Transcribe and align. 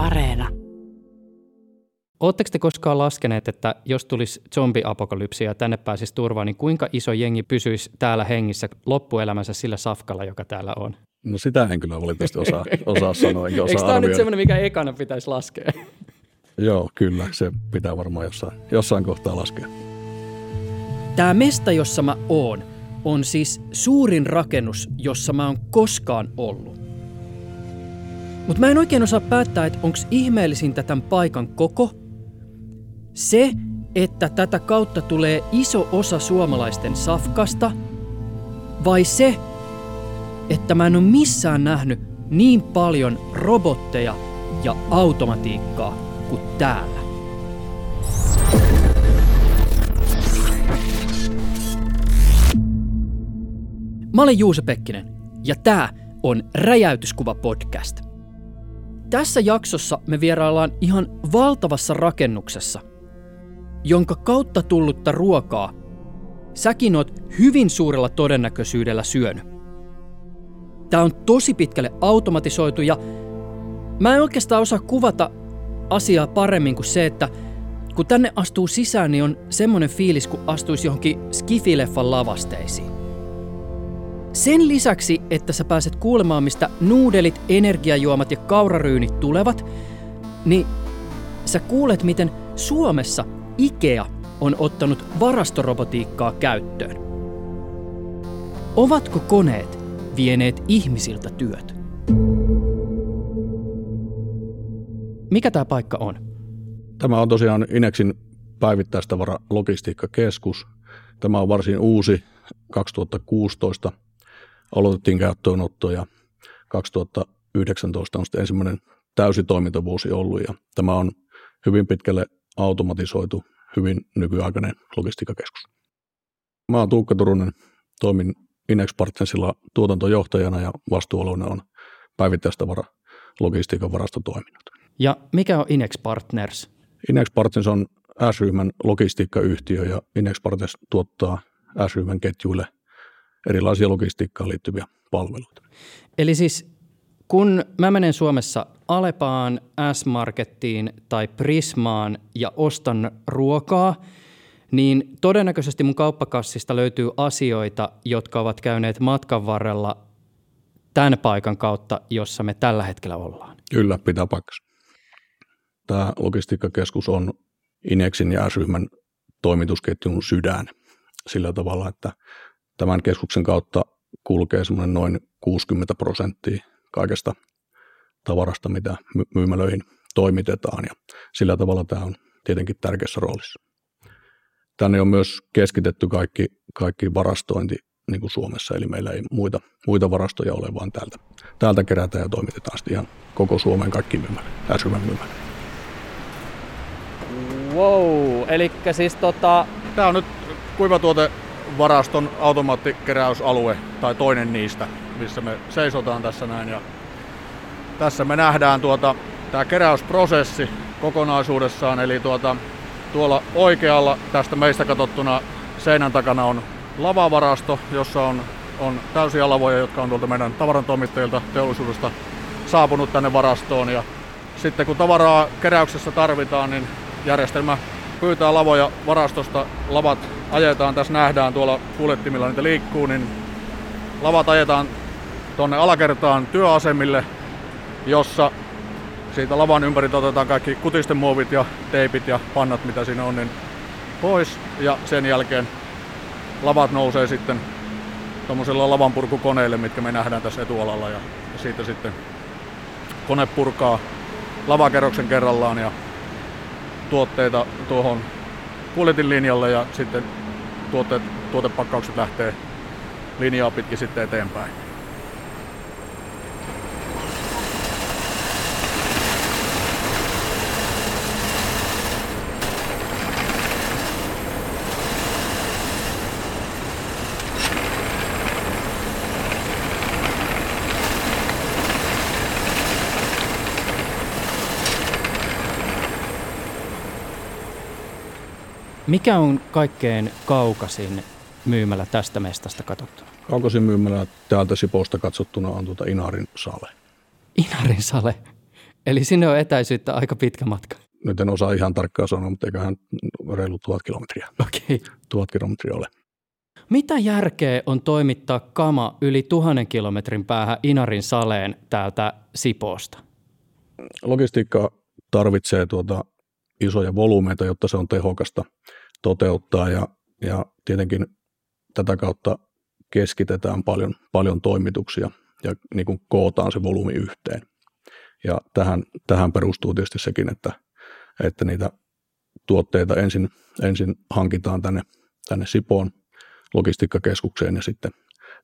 Areena. 0.00 0.48
Oletteko 2.20 2.48
te 2.52 2.58
koskaan 2.58 2.98
laskeneet, 2.98 3.48
että 3.48 3.74
jos 3.84 4.04
tulisi 4.04 4.42
zombiapokalypsi 4.54 5.44
ja 5.44 5.54
tänne 5.54 5.76
pääsisi 5.76 6.14
turvaan, 6.14 6.46
niin 6.46 6.56
kuinka 6.56 6.88
iso 6.92 7.12
jengi 7.12 7.42
pysyisi 7.42 7.90
täällä 7.98 8.24
hengissä 8.24 8.68
loppuelämänsä 8.86 9.52
sillä 9.52 9.76
safkalla, 9.76 10.24
joka 10.24 10.44
täällä 10.44 10.72
on? 10.76 10.96
No 11.24 11.38
sitä 11.38 11.68
en 11.70 11.80
kyllä 11.80 12.00
valitettavasti 12.00 12.38
osaa, 12.38 12.64
osaa 12.86 13.14
sanoa, 13.14 13.48
enkä 13.48 13.62
osaa 13.62 13.72
Eikö 13.72 13.86
tämä 13.86 14.00
nyt 14.00 14.16
semmoinen, 14.16 14.38
mikä 14.38 14.56
ekana 14.56 14.92
pitäisi 14.92 15.28
laskea? 15.28 15.72
Joo, 16.58 16.88
kyllä, 16.94 17.28
se 17.30 17.52
pitää 17.70 17.96
varmaan 17.96 18.26
jossain, 18.26 18.60
jossain 18.70 19.04
kohtaa 19.04 19.36
laskea. 19.36 19.66
Tämä 21.16 21.34
mesta, 21.34 21.72
jossa 21.72 22.02
mä 22.02 22.16
oon, 22.28 22.62
on 23.04 23.24
siis 23.24 23.60
suurin 23.72 24.26
rakennus, 24.26 24.88
jossa 24.96 25.32
mä 25.32 25.46
oon 25.46 25.56
koskaan 25.70 26.28
ollut. 26.36 26.79
Mutta 28.50 28.60
mä 28.60 28.70
en 28.70 28.78
oikein 28.78 29.02
osaa 29.02 29.20
päättää, 29.20 29.66
että 29.66 29.78
onko 29.82 29.98
ihmeellisintä 30.10 30.82
tämän 30.82 31.02
paikan 31.02 31.48
koko, 31.48 31.90
se, 33.14 33.52
että 33.94 34.28
tätä 34.28 34.58
kautta 34.58 35.02
tulee 35.02 35.44
iso 35.52 35.88
osa 35.92 36.18
suomalaisten 36.18 36.96
safkasta, 36.96 37.70
vai 38.84 39.04
se, 39.04 39.36
että 40.48 40.74
mä 40.74 40.86
en 40.86 40.96
ole 40.96 41.04
missään 41.04 41.64
nähnyt 41.64 42.00
niin 42.30 42.62
paljon 42.62 43.18
robotteja 43.32 44.14
ja 44.64 44.76
automatiikkaa 44.90 45.96
kuin 46.30 46.42
täällä. 46.58 47.00
Mä 54.14 54.22
olen 54.22 54.38
Juuse 54.38 54.62
Pekkinen 54.62 55.06
ja 55.44 55.54
tää 55.54 55.88
on 56.22 56.42
Räjäytyskuva 56.54 57.34
podcast. 57.34 58.09
Tässä 59.10 59.40
jaksossa 59.40 59.98
me 60.06 60.20
vieraillaan 60.20 60.72
ihan 60.80 61.06
valtavassa 61.32 61.94
rakennuksessa, 61.94 62.80
jonka 63.84 64.16
kautta 64.16 64.62
tullutta 64.62 65.12
ruokaa 65.12 65.72
säkin 66.54 66.96
oot 66.96 67.12
hyvin 67.38 67.70
suurella 67.70 68.08
todennäköisyydellä 68.08 69.02
syönyt. 69.02 69.44
Tää 70.90 71.02
on 71.02 71.14
tosi 71.14 71.54
pitkälle 71.54 71.92
automatisoitu 72.00 72.82
ja 72.82 72.98
mä 74.00 74.14
en 74.14 74.22
oikeastaan 74.22 74.62
osaa 74.62 74.78
kuvata 74.78 75.30
asiaa 75.90 76.26
paremmin 76.26 76.74
kuin 76.74 76.86
se, 76.86 77.06
että 77.06 77.28
kun 77.94 78.06
tänne 78.06 78.32
astuu 78.36 78.66
sisään, 78.66 79.10
niin 79.10 79.24
on 79.24 79.36
semmonen 79.48 79.90
fiilis, 79.90 80.26
kun 80.26 80.40
astuisi 80.46 80.86
johonkin 80.86 81.18
skifileffan 81.32 82.10
lavasteisiin. 82.10 82.99
Sen 84.32 84.68
lisäksi, 84.68 85.22
että 85.30 85.52
sä 85.52 85.64
pääset 85.64 85.96
kuulemaan, 85.96 86.44
mistä 86.44 86.70
nuudelit, 86.80 87.40
energiajuomat 87.48 88.30
ja 88.30 88.36
kauraryynit 88.36 89.20
tulevat, 89.20 89.66
niin 90.44 90.66
sä 91.44 91.60
kuulet, 91.60 92.02
miten 92.02 92.30
Suomessa 92.56 93.24
IKEA 93.58 94.06
on 94.40 94.56
ottanut 94.58 95.04
varastorobotiikkaa 95.20 96.32
käyttöön. 96.32 96.96
Ovatko 98.76 99.18
koneet 99.18 99.78
vieneet 100.16 100.62
ihmisiltä 100.68 101.30
työt? 101.30 101.74
Mikä 105.30 105.50
tämä 105.50 105.64
paikka 105.64 105.96
on? 106.00 106.18
Tämä 106.98 107.20
on 107.20 107.28
tosiaan 107.28 107.66
Inexin 107.70 108.14
päivittäistavara 108.58 109.38
logistiikkakeskus. 109.50 110.66
Tämä 111.20 111.40
on 111.40 111.48
varsin 111.48 111.78
uusi 111.78 112.24
2016 112.72 113.92
aloitettiin 114.76 115.18
käyttöönotto 115.18 115.90
ja 115.90 116.06
2019 116.68 118.18
on 118.18 118.26
sitten 118.26 118.40
ensimmäinen 118.40 118.78
täysi 119.14 119.44
toimintavuosi 119.44 120.10
ollut 120.10 120.40
ja 120.40 120.54
tämä 120.74 120.94
on 120.94 121.10
hyvin 121.66 121.86
pitkälle 121.86 122.26
automatisoitu, 122.56 123.44
hyvin 123.76 124.00
nykyaikainen 124.16 124.74
logistiikkakeskus. 124.96 125.62
Mä 126.68 126.78
oon 126.78 126.88
Tuukka 126.88 127.14
Turunen, 127.14 127.52
toimin 128.00 128.34
Inex 128.68 128.90
Partnersilla 128.96 129.54
tuotantojohtajana 129.74 130.60
ja 130.60 130.72
vastuualueena 130.90 131.46
on 131.46 131.62
päivittäistavara 132.16 132.84
logistiikan 133.40 133.92
varastotoiminnot. 133.92 134.62
Ja 134.98 135.16
mikä 135.32 135.58
on 135.58 135.64
Inex 135.68 136.02
Partners? 136.02 136.70
Inex 137.10 137.26
Partners 137.34 137.66
on 137.66 137.86
S-ryhmän 138.32 138.70
logistiikkayhtiö 138.84 139.84
ja 139.84 140.02
Inex 140.16 140.42
Partners 140.42 140.78
tuottaa 140.90 141.38
S-ryhmän 141.88 142.20
ketjuille 142.20 142.66
erilaisia 143.48 143.88
logistiikkaan 143.88 144.50
liittyviä 144.50 144.86
palveluita. 145.10 145.62
Eli 146.18 146.34
siis 146.34 146.70
kun 147.28 147.64
mä 147.78 147.90
menen 147.90 148.12
Suomessa 148.12 148.66
Alepaan, 148.88 149.60
S-Markettiin 149.92 150.92
tai 151.08 151.28
Prismaan 151.28 152.18
ja 152.34 152.52
ostan 152.56 153.10
ruokaa, 153.26 154.02
niin 154.70 155.16
todennäköisesti 155.20 155.84
mun 155.84 155.94
kauppakassista 155.94 156.76
löytyy 156.76 157.10
asioita, 157.16 157.92
jotka 158.04 158.40
ovat 158.40 158.60
käyneet 158.60 159.00
matkan 159.00 159.46
varrella 159.46 160.06
tämän 160.94 161.18
paikan 161.18 161.56
kautta, 161.56 162.00
jossa 162.10 162.42
me 162.42 162.54
tällä 162.54 162.82
hetkellä 162.82 163.16
ollaan. 163.16 163.56
Kyllä, 163.70 163.98
pitää 163.98 164.26
paikkansa. 164.26 164.64
Tämä 165.86 166.12
logistiikkakeskus 166.18 167.08
on 167.08 167.32
Inexin 167.90 168.32
ja 168.32 168.50
S-ryhmän 168.50 168.86
toimitusketjun 169.42 170.22
sydän 170.22 170.66
sillä 171.26 171.52
tavalla, 171.52 171.88
että 171.88 172.12
tämän 172.80 173.02
keskuksen 173.02 173.42
kautta 173.42 173.82
kulkee 174.24 174.64
semmoinen 174.64 174.94
noin 174.94 175.20
60 175.40 175.94
prosenttia 175.94 176.64
kaikesta 176.92 177.32
tavarasta, 178.24 178.68
mitä 178.68 178.96
myymälöihin 179.34 179.82
toimitetaan 180.14 180.84
ja 180.84 181.16
sillä 181.34 181.56
tavalla 181.56 181.84
tämä 181.84 182.04
on 182.04 182.14
tietenkin 182.44 182.76
tärkeässä 182.80 183.20
roolissa. 183.20 183.60
Tänne 184.76 185.00
on 185.00 185.08
myös 185.08 185.38
keskitetty 185.52 186.08
kaikki, 186.08 186.46
kaikki 186.74 187.14
varastointi 187.14 187.76
niin 188.10 188.20
kuin 188.20 188.30
Suomessa, 188.30 188.74
eli 188.74 188.86
meillä 188.86 189.10
ei 189.10 189.22
muita, 189.30 189.60
muita 189.86 190.10
varastoja 190.10 190.54
ole, 190.54 190.74
vaan 190.74 190.92
täältä, 190.92 191.16
täältä 191.58 191.84
kerätään 191.84 192.22
ja 192.22 192.28
toimitetaan 192.28 192.78
sitten 192.78 192.92
ihan 192.92 193.08
koko 193.34 193.58
Suomen 193.58 193.90
kaikki 193.90 194.18
myymälä, 194.18 194.46
äsymän 194.70 195.00
myymälä. 195.00 195.30
Wow, 197.74 198.48
eli 198.48 198.72
siis 198.92 199.14
tota... 199.14 199.66
Tämä 199.96 200.08
on 200.08 200.14
nyt 200.14 200.24
kuivatuotevaraston 201.70 202.30
automaattikeräysalue, 202.40 203.76
tai 204.00 204.14
toinen 204.14 204.52
niistä, 204.52 204.86
missä 205.18 205.40
me 205.40 205.56
seisotaan 205.70 206.22
tässä 206.22 206.46
näin. 206.46 206.68
Ja 206.68 206.80
tässä 207.98 208.24
me 208.24 208.36
nähdään 208.36 208.80
tuota, 208.80 209.14
tämä 209.52 209.64
keräysprosessi 209.64 210.68
kokonaisuudessaan, 211.00 212.00
eli 212.00 212.20
tuota, 212.20 212.56
tuolla 213.12 213.42
oikealla 213.54 214.18
tästä 214.32 214.56
meistä 214.56 214.84
katsottuna 214.84 215.40
seinän 215.78 216.12
takana 216.12 216.44
on 216.44 216.62
lavavarasto, 216.98 217.78
jossa 217.92 218.22
on, 218.22 218.42
on 218.80 219.00
täysiä 219.14 219.50
lavoja, 219.50 219.78
jotka 219.78 220.02
on 220.02 220.08
tuolta 220.08 220.26
meidän 220.26 220.52
tavarantoimittajilta 220.52 221.42
teollisuudesta 221.54 222.10
saapunut 222.66 223.12
tänne 223.12 223.32
varastoon. 223.32 223.88
Ja 223.88 224.02
sitten 224.56 224.86
kun 224.86 224.96
tavaraa 224.96 225.46
keräyksessä 225.62 226.10
tarvitaan, 226.10 226.70
niin 226.70 226.88
järjestelmä 227.26 227.78
pyytää 228.20 228.54
lavoja 228.54 228.90
varastosta. 229.06 229.66
Lavat 229.88 230.18
ajetaan, 230.50 230.94
tässä 230.94 231.12
nähdään 231.12 231.54
tuolla 231.54 231.80
kuljettimilla 231.98 232.48
niitä 232.48 232.62
liikkuu, 232.62 233.06
niin 233.06 233.28
lavat 234.22 234.48
ajetaan 234.48 234.86
tuonne 235.56 235.76
alakertaan 235.76 236.46
työasemille, 236.46 237.24
jossa 238.06 238.50
siitä 239.34 239.58
lavan 239.58 239.84
ympäriltä 239.84 240.16
otetaan 240.16 240.46
kaikki 240.46 240.74
kutisten 240.74 241.16
muovit 241.16 241.52
ja 241.52 241.64
teipit 241.92 242.28
ja 242.28 242.40
pannat, 242.54 242.84
mitä 242.84 243.04
siinä 243.04 243.24
on, 243.24 243.36
niin 243.36 243.50
pois. 244.22 244.58
Ja 244.80 244.98
sen 245.04 245.26
jälkeen 245.26 245.68
lavat 246.62 246.92
nousee 246.92 247.26
sitten 247.26 247.60
tuommoisilla 248.46 248.90
lavanpurkukoneille, 248.90 249.76
mitkä 249.76 250.00
me 250.00 250.12
nähdään 250.12 250.42
tässä 250.42 250.62
etualalla. 250.62 251.08
Ja 251.08 251.18
siitä 251.56 251.84
sitten 251.84 252.12
kone 253.28 253.46
purkaa 253.46 253.98
lavakerroksen 254.66 255.28
kerrallaan 255.28 255.78
ja 255.78 255.92
tuotteita 257.10 257.66
tuohon 257.88 258.20
kuljetin 258.94 259.28
linjalle 259.28 259.70
ja 259.70 259.86
sitten 259.92 260.24
tuotteet, 260.90 261.22
tuotepakkaukset 261.50 262.16
lähtee 262.16 262.54
linjaa 263.38 263.70
pitkin 263.70 263.98
sitten 263.98 264.24
eteenpäin. 264.24 264.89
Mikä 289.10 289.38
on 289.38 289.60
kaikkein 289.70 290.30
kaukaisin 290.46 291.22
myymälä 291.66 292.06
tästä 292.06 292.40
mestasta 292.40 292.82
katsottuna? 292.82 293.30
Kaukaisin 293.50 293.82
myymälä 293.82 294.26
täältä 294.48 294.76
Siposta 294.76 295.18
katsottuna 295.18 295.68
on 295.68 295.84
tuota 295.84 296.04
Inarin 296.08 296.48
sale. 296.56 296.90
Inarin 297.58 298.02
sale. 298.02 298.34
Eli 299.06 299.24
sinne 299.24 299.48
on 299.48 299.58
etäisyyttä 299.58 300.14
aika 300.14 300.36
pitkä 300.36 300.64
matka. 300.64 300.96
Nyt 301.24 301.40
en 301.40 301.50
osaa 301.50 301.72
ihan 301.72 301.94
tarkkaan 301.94 302.28
sanoa, 302.28 302.50
mutta 302.50 302.66
eiköhän 302.66 302.96
reilu 303.54 303.78
tuhat 303.84 304.02
kilometriä. 304.02 304.48
Okei. 304.60 304.96
Okay. 304.96 305.16
Tuhat 305.28 305.50
kilometriä 305.50 305.94
ole. 305.94 306.06
Mitä 306.90 307.18
järkeä 307.18 307.82
on 307.86 308.00
toimittaa 308.00 308.60
kama 308.60 309.18
yli 309.20 309.42
tuhannen 309.42 309.86
kilometrin 309.86 310.44
päähän 310.44 310.78
Inarin 310.82 311.22
saleen 311.22 311.76
täältä 311.90 312.32
Sipoosta? 312.54 313.18
Logistiikka 314.22 314.92
tarvitsee 315.30 315.86
tuota 315.86 316.24
isoja 316.80 317.14
volyymeita, 317.14 317.64
jotta 317.64 317.88
se 317.88 317.96
on 317.96 318.08
tehokasta 318.08 318.64
toteuttaa 319.22 319.88
ja, 319.88 320.08
ja 320.42 320.66
tietenkin 320.84 321.26
tätä 321.94 322.16
kautta 322.16 322.58
keskitetään 323.12 323.84
paljon, 323.84 324.14
paljon 324.32 324.60
toimituksia 324.60 325.30
ja 325.64 325.74
niin 325.94 326.06
kuin 326.06 326.20
kootaan 326.28 326.72
se 326.72 326.82
volyymi 326.82 327.12
yhteen. 327.12 327.62
Ja 328.44 328.60
tähän, 328.74 329.02
tähän 329.26 329.52
perustuu 329.52 329.94
tietysti 329.94 330.18
sekin, 330.18 330.52
että, 330.52 330.72
että 331.44 331.64
niitä 331.64 331.90
tuotteita 332.66 333.14
ensin, 333.14 333.48
ensin 333.82 334.14
hankitaan 334.30 334.82
tänne, 334.82 335.02
tänne 335.48 335.66
Sipoon 335.66 336.10
logistiikkakeskukseen 336.74 337.76
ja 337.76 337.82
sitten 337.82 338.10